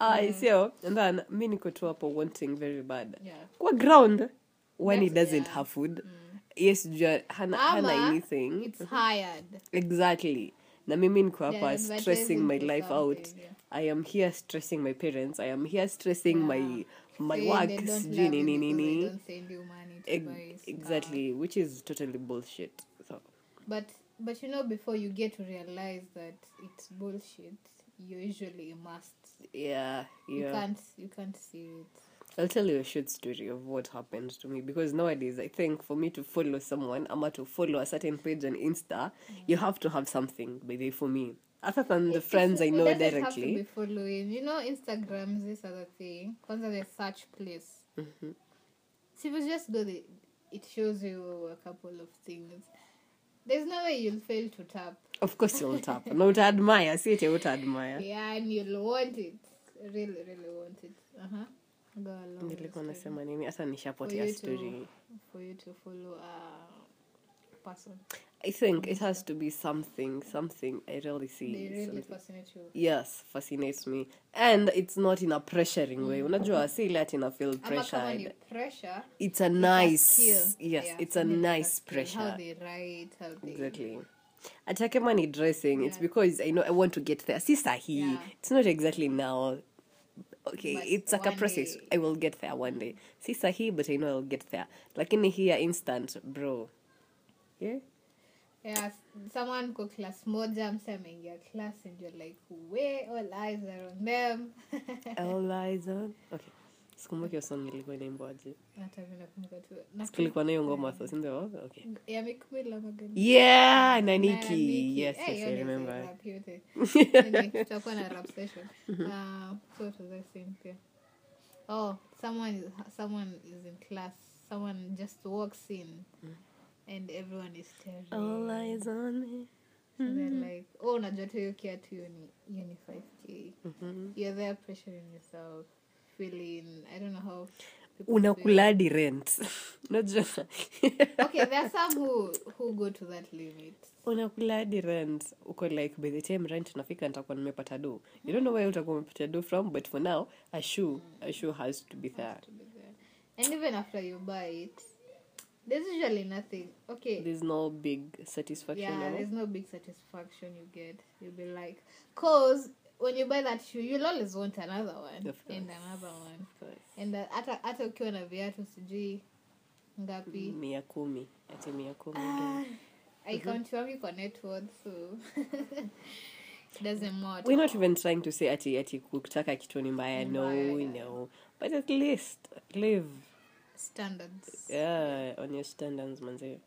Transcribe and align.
I 0.00 0.32
so 0.32 0.72
and 0.86 0.96
then 0.96 1.20
mi 1.30 1.48
niko 1.48 1.70
tu 1.70 1.86
hapo 1.86 2.14
wanting 2.14 2.56
very 2.56 2.82
bad. 2.82 3.16
Yeah. 3.24 3.38
Kwa 3.58 3.72
ground 3.72 4.28
Wani 4.78 5.10
doesn't 5.10 5.46
yeah. 5.46 5.54
have 5.54 5.68
food 5.68 6.02
yes 6.58 6.88
hana, 7.28 7.56
hana 7.56 7.92
anything 8.08 8.64
it's 8.64 8.82
hired 8.84 9.44
exactly 9.72 10.52
na 10.86 10.96
mimi 10.96 11.22
niko 11.22 11.44
hapa 11.44 11.78
stressing 11.78 12.36
my 12.38 12.58
life 12.58 12.90
out 12.94 13.18
yeah. 13.38 13.52
i 13.70 13.90
am 13.90 14.04
here 14.04 14.32
stressing 14.32 14.78
my 14.78 14.92
parents 14.94 15.40
i 15.40 15.50
am 15.50 15.64
here 15.64 15.88
stressing 15.88 16.34
my 16.34 16.56
Yeah. 16.58 16.84
my 17.28 17.36
Saying 17.36 17.50
work 17.50 17.68
they 17.68 17.86
sijui 18.00 18.28
nini 18.28 18.58
because 18.58 18.60
they 18.60 18.72
nini 18.72 19.04
don't 19.04 19.26
send 19.26 19.50
you 19.50 19.64
money 19.64 20.00
to 20.04 20.12
Ex- 20.12 20.24
buy 20.26 20.54
stuff. 20.56 20.68
exactly 20.68 21.32
which 21.32 21.56
is 21.56 21.82
totally 21.84 22.18
bullshit 22.18 22.82
so 23.08 23.20
But 23.68 23.84
but 24.20 24.42
you 24.42 24.48
know 24.52 24.62
before 24.62 24.96
you 24.96 25.08
get 25.10 25.36
to 25.36 25.42
realize 25.42 26.04
that 26.14 26.34
it's 26.64 26.88
bullshit, 26.90 27.58
you 28.08 28.18
usually 28.18 28.74
must. 28.84 29.14
yeah 29.52 30.04
You 30.28 30.44
can't 30.52 30.78
you 30.96 31.08
can't 31.16 31.36
see 31.36 31.66
it. 31.82 32.02
I'll 32.38 32.48
tell 32.48 32.64
you 32.66 32.78
a 32.78 32.84
short 32.84 33.10
story 33.10 33.48
of 33.48 33.66
what 33.66 33.88
happened 33.88 34.30
to 34.40 34.48
me 34.48 34.60
because 34.60 34.92
nowadays 34.92 35.40
I 35.40 35.48
think 35.48 35.82
for 35.82 35.96
me 35.96 36.08
to 36.10 36.22
follow 36.22 36.60
someone, 36.60 37.06
I'm 37.10 37.20
to 37.32 37.44
follow 37.44 37.80
a 37.80 37.86
certain 37.86 38.16
page 38.16 38.44
on 38.44 38.52
Insta, 38.54 39.10
you 39.46 39.56
have 39.56 39.80
to 39.80 39.90
have 39.90 40.08
something 40.08 40.60
by 40.64 40.76
the 40.76 40.90
for 40.90 41.08
me. 41.08 41.36
other 41.60 41.82
than 41.82 42.10
the 42.10 42.18
It- 42.18 42.22
friends 42.22 42.60
I 42.60 42.68
know 42.70 42.84
doesn't 42.84 43.00
Have 43.00 43.10
to 43.34 43.40
directly. 43.40 43.56
be 43.56 43.62
following. 43.64 44.30
You 44.30 44.42
know, 44.42 44.60
Instagram 44.60 45.38
is 45.40 45.44
this 45.60 45.64
other 45.64 45.86
thing. 45.98 46.36
Kwanza 46.48 46.70
the 46.70 46.86
search 46.96 47.26
place. 47.32 47.82
Mhm. 47.96 48.34
So 49.16 49.26
if 49.28 49.34
you 49.34 49.48
just 49.48 49.72
go 49.72 49.82
the, 49.82 50.04
it 50.52 50.64
shows 50.66 51.02
you 51.02 51.48
a 51.50 51.56
couple 51.56 51.90
of 52.00 52.08
things. 52.24 52.62
There's 53.44 53.66
no 53.66 53.82
way 53.82 53.98
you'll 53.98 54.20
fail 54.20 54.48
to 54.50 54.62
tap. 54.62 54.94
Of 55.20 55.36
course 55.36 55.60
you'll 55.60 55.80
tap. 55.80 56.06
No 56.22 56.30
admire. 56.30 56.96
See 56.96 57.14
it, 57.14 57.22
you 57.22 57.32
admire. 57.34 57.98
Yeah, 57.98 58.34
and 58.34 58.52
you'll 58.52 58.84
want 58.84 59.18
it. 59.18 59.34
Really, 59.82 60.22
really 60.30 60.50
want 60.60 60.78
it. 60.84 60.92
Uh 61.20 61.26
Nilikuwa 62.42 62.84
nasema 62.84 63.24
nini? 63.24 63.44
Hata 63.46 63.64
nishapotea 63.66 64.26
to- 64.26 64.32
story. 64.32 64.86
For 65.32 65.42
you 65.42 65.54
to 65.54 65.74
follow 65.84 66.14
a 66.20 66.68
person. 67.64 67.94
I 68.40 68.52
think 68.52 68.86
it 68.86 68.98
has 69.00 69.24
to 69.24 69.34
be 69.34 69.50
something, 69.50 70.22
something 70.32 70.80
I 70.86 71.00
really 71.00 71.28
see. 71.28 71.52
They 71.52 71.68
really 71.68 71.86
something. 71.86 72.02
fascinate 72.14 72.50
you. 72.58 72.70
Yes, 72.74 73.24
fascinates 73.32 73.86
me. 73.86 74.06
And 74.32 74.70
it's 74.74 74.96
not 74.96 75.22
in 75.22 75.32
a 75.32 75.40
pressuring 75.40 76.06
way. 76.08 76.22
Unajua, 76.22 76.68
si 76.68 76.82
ile 76.84 77.00
ati 77.00 77.16
na 77.18 77.30
feel 77.30 77.48
Ama 77.50 77.58
pressured. 77.58 78.34
pressure, 78.48 79.02
It's 79.18 79.40
a 79.40 79.46
it's 79.46 79.64
a 79.64 79.84
nice, 79.84 80.18
yes, 80.26 80.56
Yeah, 80.60 81.00
it's 81.02 81.16
a 81.16 81.24
nice 81.24 81.76
skill. 81.76 82.06
How 82.06 82.36
they 82.36 82.54
write, 82.54 83.10
how 83.18 83.34
they 83.44 83.52
Exactly. 83.52 83.98
Hata 84.66 84.88
kama 84.88 85.14
ni 85.14 85.26
dressing, 85.26 85.84
it's 85.84 85.98
because 86.00 86.40
I 86.44 86.52
know 86.52 86.62
I 86.62 86.70
want 86.70 86.92
to 86.94 87.00
get 87.00 87.26
there. 87.26 87.40
Si 87.40 87.56
sahi. 87.56 87.98
Yeah. 87.98 88.18
It's 88.38 88.50
not 88.50 88.66
exactly 88.66 89.08
now. 89.08 89.58
Okay, 90.54 90.74
But 90.74 90.86
it's 90.86 91.12
like 91.12 91.26
a 91.26 91.32
process. 91.32 91.74
day. 91.76 91.88
I 91.92 91.98
will 91.98 92.14
get 92.14 92.40
there 92.40 92.54
one 92.54 92.78
day. 92.78 92.94
Si 93.20 93.34
sahi, 93.34 93.74
but 93.74 93.88
I 93.90 93.96
know 93.96 94.08
I'll 94.08 94.22
get 94.22 94.44
there. 94.50 94.66
Lakini 94.96 95.30
here 95.32 95.56
instant, 95.56 96.16
bro. 96.24 96.68
Yeah? 97.60 97.78
Yeah, 98.64 98.90
someone 99.32 99.72
go 99.72 99.86
class 99.86 100.22
moja, 100.26 100.72
mse 100.74 100.98
ameingia 100.98 101.38
class 101.52 101.74
and 101.84 101.94
you're 102.00 102.10
like, 102.18 102.36
where 102.68 103.00
all 103.08 103.34
eyes 103.34 103.60
are 103.64 103.88
on 103.90 104.04
them. 104.04 104.50
All 105.18 105.52
eyes 105.52 105.86
on. 105.88 106.12
Okay. 106.32 106.52
Sikumbuki 106.98 107.30
hiyo 107.30 107.42
song 107.42 107.68
ilikuwa 107.68 107.96
inaimbaje. 107.96 108.54
Hata 108.80 109.02
mimi 109.02 109.16
nakumbuka 109.16 109.60
tu. 109.60 109.74
Na- 109.94 110.08
Kulikuwa 110.08 110.44
na 110.44 110.50
hiyo 110.50 110.64
ngoma 110.64 110.92
so, 110.92 111.06
si? 111.06 111.16
Okay. 111.64 111.84
ya 112.06 112.22
Yeah, 113.14 114.02
Na 114.02 114.18
Niki. 114.18 115.00
Yes, 115.00 115.16
Eh, 115.18 115.28
yes, 115.28 115.48
I 115.48 115.50
ni 115.50 115.56
remember. 115.56 116.00
rap 116.02 116.26
yote. 116.26 116.62
Anyway, 117.18 117.48
tutakuwa 117.64 117.94
na 117.94 118.08
rap 118.08 118.26
session. 118.34 118.66
Uh, 118.88 119.56
so 119.78 119.84
what 119.84 120.00
was 120.00 120.12
I 120.12 120.22
saying 120.32 120.54
pia? 120.62 120.76
Oh, 121.68 121.96
someone 122.20 122.56
is 122.58 122.64
someone 122.96 123.32
is 123.44 123.64
in 123.66 123.76
class. 123.88 124.12
Someone 124.48 124.96
just 124.96 125.24
walks 125.26 125.70
in, 125.70 126.04
and 126.88 127.10
everyone 127.10 127.58
is 127.58 127.66
staring. 127.80 128.06
All 128.10 128.50
eyes 128.50 128.86
on 128.86 129.20
me. 129.20 129.46
So 129.98 130.04
they're 130.04 130.30
like, 130.30 130.66
oh, 130.80 130.94
unajua 130.94 131.26
tu 131.26 131.36
hiyo 131.36 131.52
kiatu 131.52 131.90
hiyo 131.90 132.08
ni 132.08 132.28
hiyo 132.54 132.66
ni 132.66 132.74
5k. 132.86 133.52
Mhm. 133.64 134.12
You're 134.16 134.36
there 134.36 134.54
pressuring 134.54 135.12
yourself, 135.12 135.66
feeling. 136.18 136.84
I 136.96 136.98
don't 136.98 137.12
know 137.12 137.20
how. 137.20 137.48
unakuladi 138.06 138.88
rent 138.88 139.30
unajua 139.90 140.24
Okay, 141.18 141.44
there 141.46 141.58
are 141.58 141.70
some 141.70 141.94
who 142.00 142.32
who 142.58 142.72
go 142.72 142.90
to 142.90 143.04
that 143.04 143.32
limit. 143.32 143.74
unakuladi 144.06 144.80
rent 144.80 145.24
uko 145.46 145.68
like 145.68 145.94
by 145.98 146.10
the 146.10 146.22
time 146.22 146.48
rent 146.48 146.74
inafika 146.74 147.08
nitakuwa 147.08 147.36
nimepata 147.38 147.78
do 147.78 148.00
you 148.24 148.32
don't 148.32 148.42
know 148.42 148.54
where 148.54 148.68
utakuwa 148.68 148.96
umepata 148.96 149.26
do 149.26 149.42
from 149.42 149.70
but 149.72 149.88
for 149.88 150.00
now 150.00 150.28
a 150.52 150.62
shoe 150.62 151.00
a 151.20 151.32
shoe 151.32 151.52
has 151.52 151.86
to 151.86 151.96
be 151.96 152.08
there 152.10 152.34
to 152.40 152.50
be 152.50 152.64
there. 152.64 152.92
And 153.36 153.52
even 153.54 153.74
after 153.74 154.04
you 154.04 154.18
buy 154.18 154.46
it, 154.62 154.82
there's 155.68 155.86
usually 155.86 156.24
nothing. 156.24 156.68
Okay. 156.88 157.20
there's 157.22 157.42
no 157.42 157.70
big 157.70 158.00
satisfaction 158.24 158.92
yeah, 158.92 159.10
no? 159.10 159.16
there's 159.16 159.32
no 159.32 159.46
big 159.46 159.66
satisfaction 159.70 160.56
you 160.56 160.66
get. 160.72 161.00
You'll 161.20 161.36
be 161.36 161.44
like, 161.44 161.82
cause 162.14 162.70
when 162.98 163.16
you 163.16 163.26
buy 163.26 163.42
that 163.42 163.62
shoe, 163.64 163.80
you'll 163.80 164.06
always 164.06 164.34
want 164.34 164.56
another 164.58 164.94
one. 164.94 165.34
And 165.48 165.70
another 165.70 166.08
one. 166.08 166.46
And 166.96 167.14
uh, 167.14 167.24
hata 167.30 167.58
hata 167.62 167.84
ukiwa 167.84 168.10
na 168.10 168.24
viatu 168.24 168.64
sijui 168.64 169.20
ngapi. 170.00 170.52
mia 170.52 170.82
kumi. 170.82 171.26
Ati 171.48 171.70
mia 171.72 171.94
kumi 171.94 172.18
Ah, 172.18 172.64
account 173.26 173.72
yangu 173.72 173.90
iko 173.90 174.10
networth 174.10 174.82
so. 174.84 174.90
We're 177.44 177.56
not 177.56 177.74
even 177.74 177.94
trying 177.94 178.22
to 178.22 178.30
say 178.32 178.50
ati 178.50 178.78
ati 178.78 178.98
kutaka 179.00 179.56
kitu 179.56 179.80
ni 179.82 179.90
mbaya 179.90 180.24
no 180.24 180.52
yeah. 180.52 180.92
no 180.94 181.28
but 181.60 181.72
at 181.72 181.90
least 181.90 182.38
live. 182.74 183.08
Standards. 183.74 184.68
yeah, 184.68 185.34
on 185.38 185.54
your 185.54 185.64
standards 185.64 186.20
manze. 186.20 186.58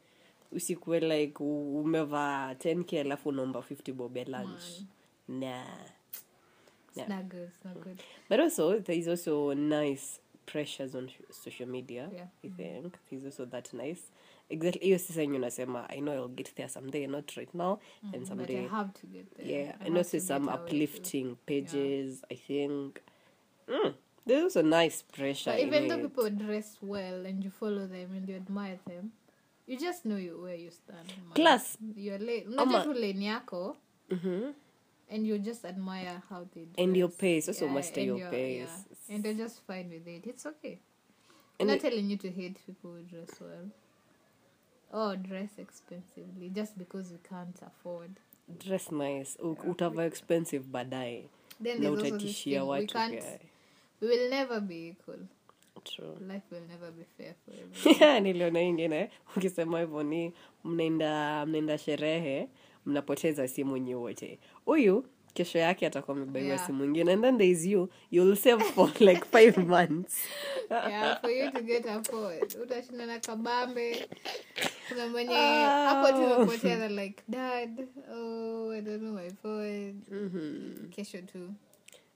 Usikuwe 0.52 1.00
like 1.00 1.44
umevaa 1.44 2.54
10k 2.54 3.00
alafu 3.00 3.30
unaomba 3.30 3.60
50 3.60 3.94
bob 3.94 4.18
ya 4.18 4.26
lunch. 4.26 4.64
Nah 5.28 6.01
Yeah. 6.96 7.08
not 7.08 7.30
good. 7.30 7.44
It's 7.56 7.66
not 7.66 7.84
good. 7.84 8.00
But 8.30 8.40
also, 8.40 8.80
there 8.80 8.96
is 9.00 9.08
also 9.08 9.54
nice 9.54 10.20
pressures 10.46 10.96
on 10.96 11.10
social 11.30 11.68
media. 11.68 12.10
Yeah. 12.14 12.26
I 12.44 12.48
think 12.58 12.98
there's 13.10 13.26
also 13.26 13.46
that 13.46 13.74
nice. 13.74 14.02
Exactly. 14.50 14.82
Hiyo 14.88 15.00
sasa 15.00 15.22
yenye 15.22 15.38
unasema, 15.38 15.90
I 15.90 16.02
know 16.02 16.14
I'll 16.14 16.28
get 16.36 16.56
there 16.56 16.70
someday, 16.70 17.08
not 17.08 17.38
right 17.38 17.54
now, 17.56 17.80
and 18.14 18.28
But 18.38 18.50
I 18.50 18.68
have 18.68 18.92
to 18.94 19.08
get 19.08 19.26
there. 19.38 19.48
Yeah, 19.48 19.76
I 19.80 19.86
and 19.88 19.98
also 19.98 20.20
some 20.20 20.46
get 20.46 20.54
away 20.56 20.58
to- 20.70 20.76
uplifting 20.76 21.36
pages. 21.46 22.24
I 22.32 22.36
think. 22.36 23.00
Mm, 23.68 23.94
there's 24.28 24.44
also 24.44 24.62
nice 24.62 25.04
pressure. 25.04 25.52
But 25.52 25.60
even 25.62 25.88
though 25.88 26.00
it. 26.00 26.02
people 26.04 26.30
dress 26.30 26.78
well 26.82 27.26
and 27.26 27.44
you 27.44 27.50
follow 27.52 27.88
them 27.88 28.12
and 28.14 28.30
you 28.30 28.36
admire 28.36 28.80
them, 28.86 29.12
you 29.68 29.78
just 29.78 30.06
know 30.06 30.18
you, 30.18 30.42
where 30.42 30.56
you 30.60 30.72
stand. 30.72 31.08
man. 31.08 31.34
Plus, 31.34 31.78
you're 31.96 32.20
late. 32.20 32.46
ama- 32.58 32.64
Unajua 32.64 32.84
tu 32.84 32.94
lane 32.94 33.26
yako 33.26 33.78
Mhm. 34.10 34.54
And 35.12 35.28
you 35.28 35.40
just 35.40 35.66
admire 35.66 36.22
how 36.30 36.48
they 36.56 36.62
do 36.66 36.84
And 36.84 36.98
your 36.98 37.10
pace, 37.10 37.48
also 37.48 37.68
master 37.68 38.02
your 38.02 38.18
your- 38.20 38.32
pace. 38.32 38.70
Yeah. 39.10 39.16
And 39.16 39.24
they're 39.24 39.34
just 39.46 39.62
fine 39.68 39.90
with 39.90 40.08
it. 40.08 40.28
It's 40.28 40.46
okay. 40.46 40.80
I'm 41.60 41.60
And 41.60 41.70
not 41.70 41.78
it- 41.78 41.82
telling 41.90 42.12
you 42.12 42.18
to 42.18 42.30
hate 42.32 42.58
people 42.66 42.92
who 42.92 43.02
dress 43.04 43.42
well. 43.42 43.70
Or 44.94 45.16
dress 45.18 45.50
expensively 45.58 46.50
just 46.50 46.78
because 46.78 47.12
you 47.12 47.20
can't 47.30 47.62
afford. 47.62 48.10
dress 48.60 48.92
nice. 48.92 49.38
U- 49.44 49.58
Utavaa 49.68 50.06
expensive 50.06 50.64
baadaye. 50.72 51.24
Then 51.64 51.82
Na 51.82 51.90
there's 51.90 52.04
also 52.04 52.18
this 52.18 52.24
utatishia 52.24 52.64
we 52.64 52.70
watu 52.70 52.94
can't, 52.94 53.24
we 54.02 54.08
will 54.08 54.30
never 54.30 54.62
be 54.62 54.88
equal. 54.90 55.20
Niliona 58.22 58.62
ingine 58.62 59.10
ukisema 59.38 59.80
hivyo 59.80 60.04
ni 60.04 60.34
mnaenda 60.64 61.46
mnaenda 61.46 61.78
sherehe 61.78 62.48
mnapoteza 62.86 63.48
simu 63.48 63.78
nyiwote 63.78 64.40
huyu 64.66 65.06
kesho 65.34 65.58
yake 65.60 65.88
atakuwa 65.88 66.18
amebaiwa 66.18 66.48
Yeah. 66.50 66.66
simu 66.66 66.86
ingine 66.86 67.12
and 67.14 67.24
then 67.24 67.38
there 67.38 67.50
is 67.50 67.66
you. 67.66 67.90
You'll 68.12 68.36
save 68.36 68.64
for 68.64 68.92
like 69.00 69.26
five 69.26 69.58
months. 69.68 70.18
Yeah, 70.70 71.22
for 71.22 71.32
you 71.32 71.52
to 71.52 71.62
get 71.62 71.86
a 71.86 72.04
phone. 72.04 72.40
Utashinda 72.64 73.06
na 73.06 73.20
kabambe. 73.20 74.08
Kuna 74.90 75.08
mwenye 75.08 75.36
Ah. 75.36 75.90
hapo 75.90 76.18
oh. 76.18 76.36
tumepoteza 76.36 76.88
like 76.90 77.24
dad. 77.28 77.88
Oh 78.14 78.72
i 78.74 78.82
don't 78.82 79.00
know 79.02 79.14
my 79.14 79.30
phone. 79.42 79.96
Kesho 80.90 81.22
tu 81.22 81.50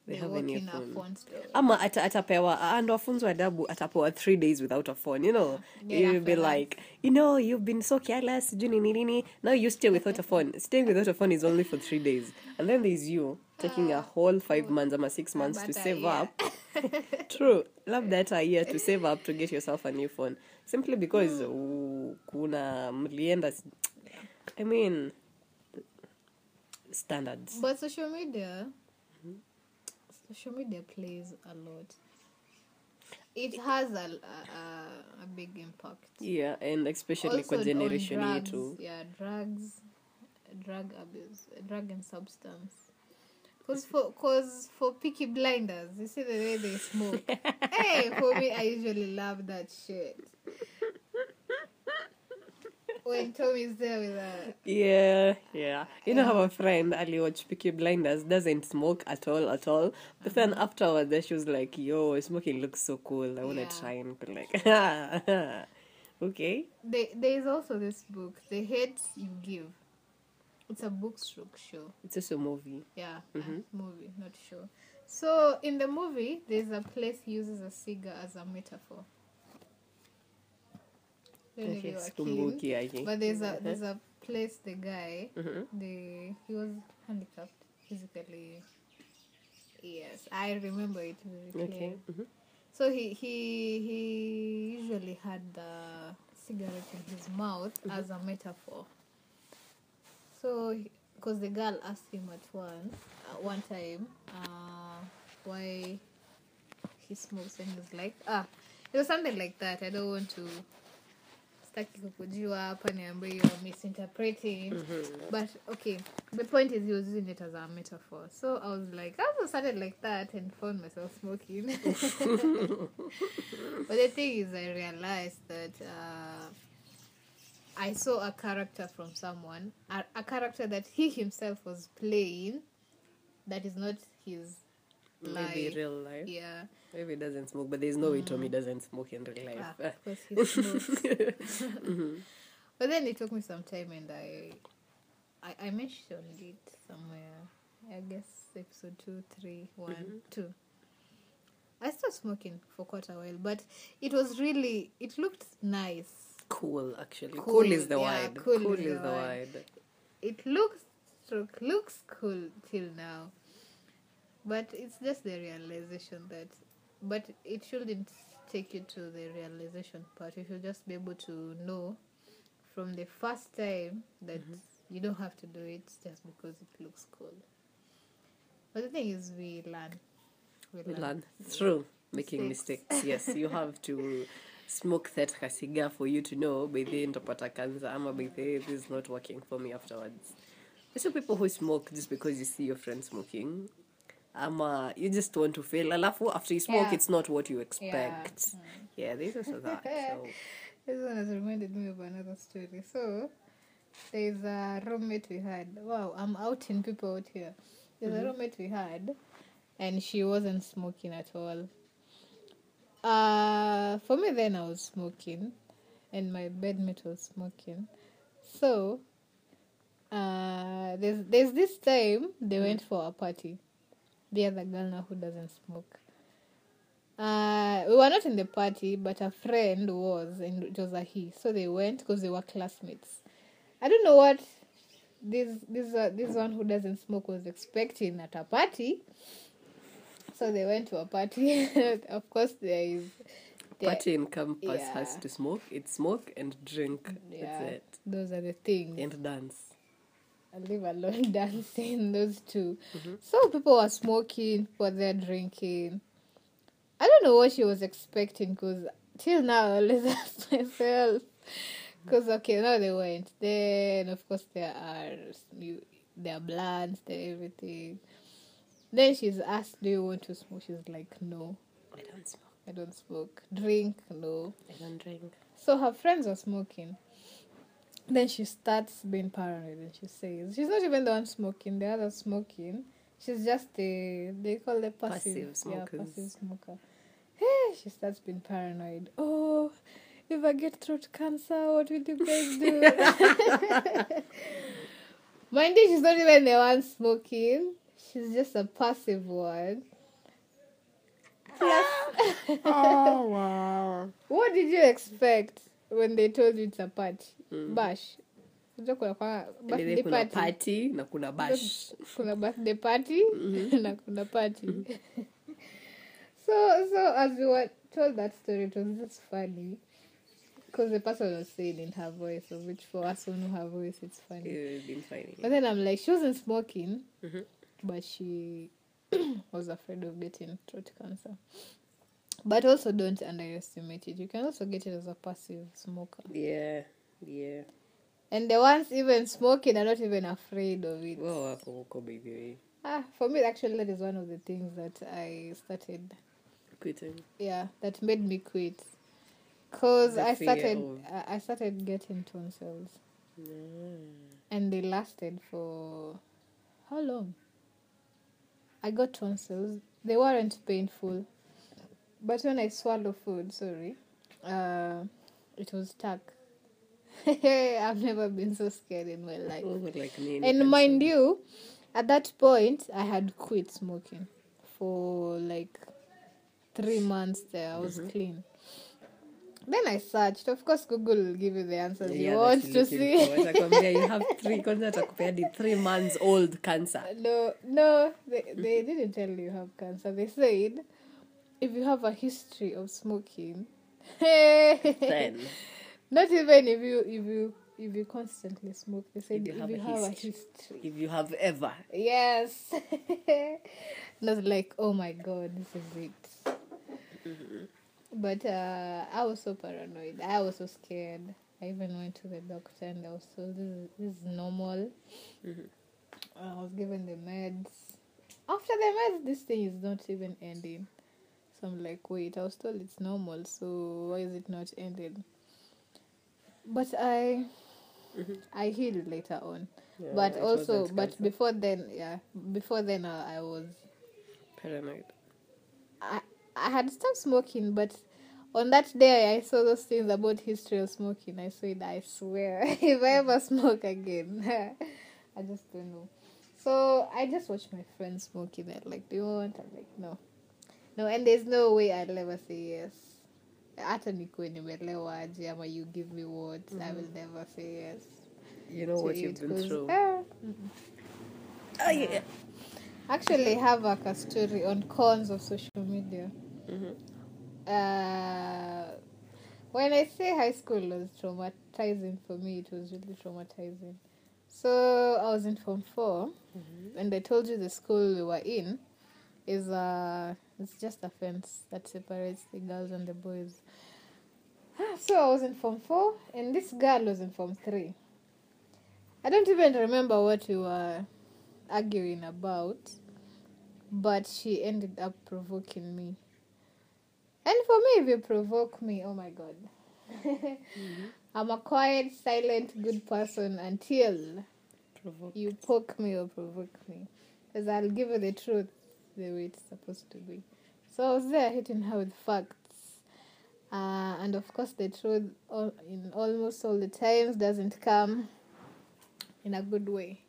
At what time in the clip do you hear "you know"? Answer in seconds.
5.28-5.60, 7.04-7.38, 56.06-56.26, 458.70-459.04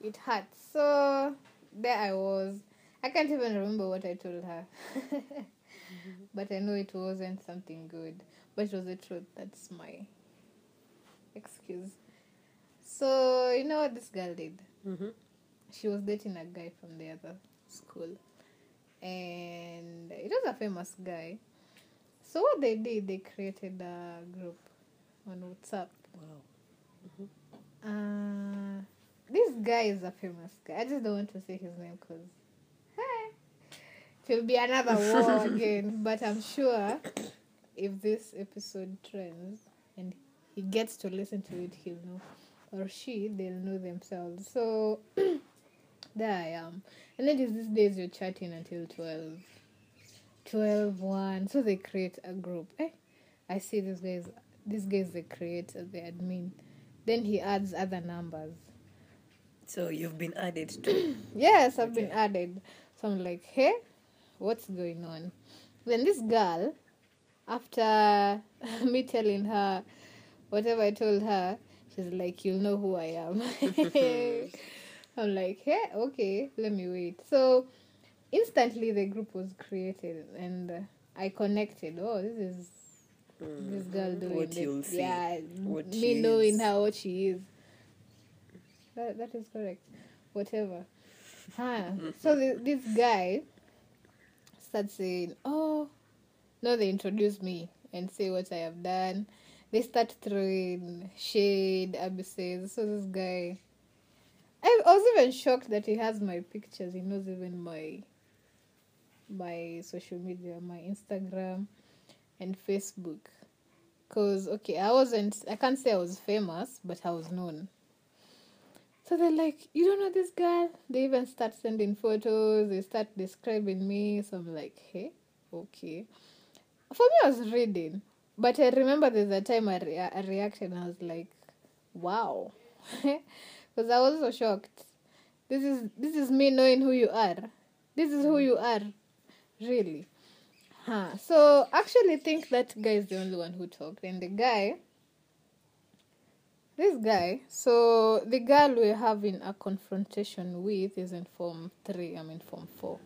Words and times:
It 0.00 0.16
hurts. 0.16 0.56
So 0.72 1.34
there 1.72 1.98
I 1.98 2.12
was. 2.12 2.58
I 3.02 3.10
can't 3.10 3.30
even 3.30 3.54
remember 3.56 3.88
what 3.88 4.04
I 4.04 4.14
told 4.14 4.44
her. 4.44 4.64
but 6.34 6.52
I 6.52 6.58
know 6.60 6.74
it 6.74 6.90
wasn't 6.94 7.44
something 7.44 7.88
good. 7.88 8.20
But 8.54 8.66
it 8.66 8.72
was 8.72 8.84
the 8.84 8.96
truth. 8.96 9.24
That's 9.36 9.70
my 9.70 10.06
excuse. 11.34 11.90
So, 12.84 13.50
you 13.50 13.64
know 13.64 13.80
what 13.80 13.94
this 13.94 14.08
girl 14.08 14.34
did? 14.34 14.58
Mhm. 14.86 15.12
She 15.72 15.88
was 15.88 16.02
dating 16.02 16.36
a 16.36 16.44
guy 16.44 16.70
from 16.80 16.98
the 16.98 17.10
other 17.10 17.36
school. 17.72 18.08
And 19.02 20.12
it 20.12 20.30
was 20.30 20.42
a 20.46 20.54
famous 20.54 20.94
guy. 21.02 21.38
So, 22.22 22.40
what 22.40 22.60
they 22.60 22.76
did, 22.76 23.08
they 23.08 23.18
created 23.18 23.80
a 23.80 24.20
group 24.38 24.58
on 25.28 25.42
WhatsApp. 25.42 25.88
Wow. 26.14 27.28
Uh, 27.84 28.82
this 29.28 29.54
guy 29.62 29.82
is 29.82 30.02
a 30.02 30.12
famous 30.12 30.52
guy. 30.66 30.76
I 30.78 30.84
just 30.84 31.02
don't 31.02 31.14
want 31.16 31.32
to 31.32 31.40
say 31.40 31.54
his 31.54 31.76
name 31.78 31.98
because 32.00 32.22
it 34.28 34.36
will 34.36 34.44
be 34.44 34.56
another 34.56 34.94
war 35.12 35.46
again. 35.46 36.02
But 36.02 36.22
I'm 36.22 36.40
sure 36.40 36.98
if 37.76 38.00
this 38.00 38.32
episode 38.36 38.96
trends 39.08 39.62
and 39.96 40.14
he 40.54 40.62
gets 40.62 40.96
to 40.98 41.08
listen 41.08 41.42
to 41.42 41.56
it, 41.62 41.74
he'll 41.84 41.94
know. 42.06 42.20
Or 42.70 42.88
she, 42.88 43.28
they'll 43.28 43.52
know 43.52 43.76
themselves. 43.78 44.48
So 44.48 45.00
there 46.14 46.32
I 46.32 46.48
am. 46.48 46.82
And 47.18 47.28
then 47.28 47.38
there's 47.38 47.52
these 47.52 47.66
days 47.68 47.98
you're 47.98 48.08
chatting 48.08 48.52
until 48.52 48.86
12. 48.86 49.38
12, 50.46 51.00
1. 51.00 51.48
So 51.48 51.62
they 51.62 51.76
create 51.76 52.18
a 52.24 52.32
group. 52.32 52.68
Eh? 52.78 52.88
I 53.48 53.58
see 53.58 53.80
these 53.80 54.00
guys, 54.00 54.28
these 54.66 54.86
guys 54.86 55.10
they 55.10 55.22
create 55.22 55.68
the 55.68 55.98
admin. 55.98 56.50
Then 57.06 57.24
he 57.24 57.40
adds 57.40 57.74
other 57.74 58.00
numbers. 58.00 58.52
So 59.66 59.88
you've 59.88 60.18
been 60.18 60.34
added 60.34 60.70
to. 60.84 61.16
Yes, 61.34 61.78
I've 61.78 61.94
been 61.94 62.10
added. 62.10 62.60
So 63.00 63.08
I'm 63.08 63.22
like, 63.22 63.44
hey, 63.44 63.74
what's 64.38 64.66
going 64.66 65.04
on? 65.04 65.32
Then 65.84 66.04
this 66.04 66.20
girl, 66.20 66.74
after 67.48 68.40
me 68.84 69.02
telling 69.02 69.44
her 69.46 69.82
whatever 70.50 70.82
I 70.82 70.90
told 70.90 71.22
her, 71.22 71.58
she's 71.94 72.12
like, 72.12 72.44
you'll 72.44 72.60
know 72.60 72.76
who 72.76 72.96
I 72.96 73.16
am. 73.16 73.42
I'm 75.16 75.34
like, 75.34 75.60
hey, 75.64 75.80
okay, 75.94 76.50
let 76.56 76.72
me 76.72 76.88
wait. 76.88 77.20
So 77.28 77.66
instantly 78.30 78.92
the 78.92 79.06
group 79.06 79.34
was 79.34 79.52
created 79.58 80.24
and 80.38 80.70
uh, 80.70 80.74
I 81.16 81.28
connected. 81.28 81.98
Oh, 82.00 82.22
this 82.22 82.38
is 82.38 82.70
this 83.40 83.84
girl 83.84 84.14
doing 84.14 84.36
What 84.36 84.56
you'll 84.56 84.82
see, 84.82 84.98
Yeah, 84.98 85.38
what 85.64 85.86
me 85.88 86.14
knowing 86.14 86.54
is. 86.54 86.60
her 86.60 86.80
what 86.80 86.94
she 86.94 87.28
is. 87.28 87.40
That 88.94 89.18
that 89.18 89.34
is 89.34 89.46
correct. 89.52 89.80
Whatever. 90.32 90.84
Huh. 91.56 91.90
So 92.20 92.36
the, 92.36 92.58
this 92.62 92.80
guy 92.96 93.42
starts 94.60 94.94
saying, 94.94 95.34
"Oh, 95.44 95.88
no!" 96.62 96.76
They 96.76 96.88
introduce 96.88 97.42
me 97.42 97.68
and 97.92 98.10
say 98.10 98.30
what 98.30 98.50
I 98.52 98.56
have 98.56 98.82
done. 98.82 99.26
They 99.70 99.82
start 99.82 100.14
throwing 100.22 101.10
shade, 101.18 101.96
abuses. 102.00 102.72
So 102.72 102.86
this 102.86 103.04
guy, 103.06 103.58
I, 104.62 104.80
was 104.84 105.04
even 105.16 105.32
shocked 105.32 105.70
that 105.70 105.86
he 105.86 105.96
has 105.96 106.20
my 106.20 106.40
pictures. 106.40 106.94
He 106.94 107.00
knows 107.00 107.28
even 107.28 107.62
my 107.62 108.02
my 109.28 109.80
social 109.84 110.18
media, 110.18 110.58
my 110.60 110.78
Instagram 110.78 111.66
and 112.40 112.56
Facebook. 112.68 113.20
Cause 114.08 114.46
okay, 114.48 114.78
I 114.78 114.92
wasn't. 114.92 115.36
I 115.50 115.56
can't 115.56 115.78
say 115.78 115.92
I 115.92 115.96
was 115.96 116.18
famous, 116.18 116.80
but 116.84 117.00
I 117.04 117.10
was 117.10 117.30
known. 117.30 117.68
So 119.08 119.16
they're 119.16 119.30
like, 119.30 119.68
you 119.74 119.84
don't 119.86 120.00
know 120.00 120.10
this 120.10 120.30
girl? 120.30 120.70
They 120.88 121.04
even 121.04 121.26
start 121.26 121.54
sending 121.54 121.94
photos. 121.96 122.68
They 122.70 122.80
start 122.82 123.08
describing 123.16 123.86
me. 123.86 124.22
So 124.22 124.38
I'm 124.38 124.54
like, 124.54 124.78
hey, 124.92 125.12
okay. 125.52 126.06
For 126.92 127.02
me, 127.04 127.16
I 127.24 127.26
was 127.28 127.50
reading, 127.52 128.02
but 128.38 128.58
I 128.60 128.68
remember 128.70 129.10
there's 129.10 129.30
a 129.30 129.40
time 129.40 129.68
I, 129.68 129.78
rea- 129.78 130.10
I 130.14 130.20
reacted 130.22 130.72
and 130.72 130.80
I 130.84 130.86
was 130.86 131.00
like, 131.02 131.28
wow, 131.94 132.52
because 133.74 133.90
I 133.90 134.00
was 134.00 134.18
so 134.20 134.30
shocked. 134.30 134.84
This 135.48 135.62
is 135.62 135.90
this 135.96 136.16
is 136.16 136.30
me 136.30 136.50
knowing 136.50 136.80
who 136.80 136.92
you 136.92 137.10
are. 137.10 137.36
This 137.94 138.10
is 138.10 138.24
who 138.24 138.38
you 138.38 138.56
are, 138.56 138.80
really. 139.60 140.06
Huh. 140.86 141.16
So 141.18 141.66
actually 141.72 142.16
think 142.16 142.48
that 142.48 142.80
guy 142.80 142.92
is 142.92 143.06
the 143.06 143.20
only 143.20 143.36
one 143.36 143.52
who 143.52 143.66
talked, 143.66 144.04
and 144.04 144.20
the 144.20 144.28
guy 144.28 144.76
this 146.76 146.96
guy. 146.96 147.40
So 147.48 148.20
the 148.26 148.40
girl 148.40 148.74
we're 148.74 148.96
having 148.96 149.40
a 149.42 149.54
confrontation 149.54 150.62
with 150.62 150.96
is 150.96 151.12
in 151.12 151.26
form 151.36 151.70
three. 151.84 152.16
I'm 152.16 152.30
in 152.30 152.40
form 152.40 152.66
four. 152.80 152.98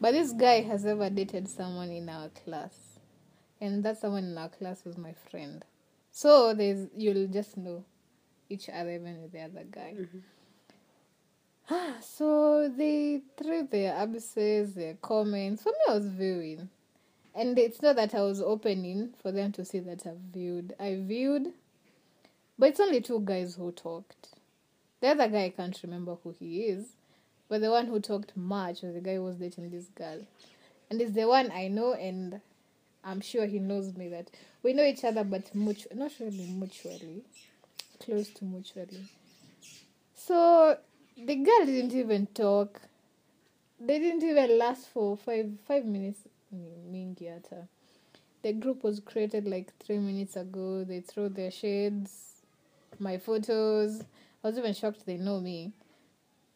But 0.00 0.12
this 0.12 0.32
guy 0.32 0.60
has 0.62 0.84
ever 0.84 1.08
dated 1.08 1.48
someone 1.48 1.90
in 1.90 2.08
our 2.08 2.28
class, 2.28 2.98
and 3.60 3.82
that 3.84 3.98
someone 3.98 4.24
in 4.24 4.36
our 4.36 4.48
class 4.48 4.84
was 4.84 4.98
my 4.98 5.14
friend. 5.30 5.64
So 6.10 6.52
there's 6.52 6.88
you'll 6.96 7.28
just 7.28 7.56
know 7.56 7.84
each 8.48 8.68
other 8.68 8.90
even 8.90 9.22
with 9.22 9.32
the 9.32 9.40
other 9.40 9.64
guy. 9.70 9.94
Mm-hmm. 9.96 10.18
Ah, 11.70 11.94
so 12.02 12.68
they 12.68 13.22
threw 13.38 13.66
their 13.66 13.96
abysses, 13.96 14.74
their 14.74 14.94
comments. 14.94 15.62
For 15.62 15.70
me, 15.70 15.78
I 15.88 15.94
was 15.94 16.06
viewing. 16.06 16.68
And 17.34 17.58
it's 17.58 17.82
not 17.82 17.96
that 17.96 18.14
I 18.14 18.20
was 18.22 18.40
opening 18.40 19.14
for 19.20 19.32
them 19.32 19.50
to 19.52 19.64
see 19.64 19.80
that 19.80 20.06
I've 20.06 20.18
viewed. 20.32 20.74
I 20.78 21.00
viewed, 21.00 21.52
but 22.58 22.68
it's 22.68 22.80
only 22.80 23.00
two 23.00 23.20
guys 23.24 23.56
who 23.56 23.72
talked. 23.72 24.28
The 25.00 25.08
other 25.08 25.28
guy, 25.28 25.44
I 25.44 25.50
can't 25.50 25.78
remember 25.82 26.16
who 26.22 26.34
he 26.38 26.62
is, 26.62 26.90
but 27.48 27.60
the 27.60 27.70
one 27.70 27.86
who 27.86 27.98
talked 27.98 28.36
much 28.36 28.82
was 28.82 28.94
the 28.94 29.00
guy 29.00 29.16
who 29.16 29.24
was 29.24 29.36
dating 29.36 29.70
this 29.70 29.86
girl. 29.96 30.20
And 30.90 31.00
it's 31.00 31.12
the 31.12 31.26
one 31.26 31.50
I 31.50 31.68
know, 31.68 31.94
and 31.94 32.40
I'm 33.02 33.20
sure 33.20 33.46
he 33.46 33.58
knows 33.58 33.96
me 33.96 34.08
that 34.08 34.30
we 34.62 34.72
know 34.72 34.84
each 34.84 35.02
other, 35.02 35.24
but 35.24 35.52
mutu- 35.54 35.94
not 35.94 36.12
really 36.20 36.46
mutually, 36.46 37.22
close 38.00 38.30
to 38.30 38.44
mutually. 38.44 39.04
So 40.14 40.78
the 41.16 41.36
girl 41.36 41.66
didn't 41.66 41.92
even 41.92 42.26
talk. 42.28 42.80
They 43.80 43.98
didn't 43.98 44.22
even 44.22 44.58
last 44.58 44.88
for 44.88 45.16
five 45.16 45.50
five 45.66 45.84
minutes. 45.84 46.20
Mingi 46.54 47.28
hata. 47.32 47.68
The 48.42 48.52
group 48.52 48.84
was 48.84 49.00
created 49.00 49.46
like 49.46 49.72
three 49.78 49.98
minutes 49.98 50.36
ago. 50.36 50.84
They 50.84 51.00
threw 51.00 51.28
their 51.28 51.50
shades, 51.50 52.42
my 52.98 53.18
photos. 53.18 54.02
I 54.42 54.48
was 54.48 54.58
even 54.58 54.74
shocked 54.74 55.06
they 55.06 55.16
know 55.16 55.40
me, 55.40 55.72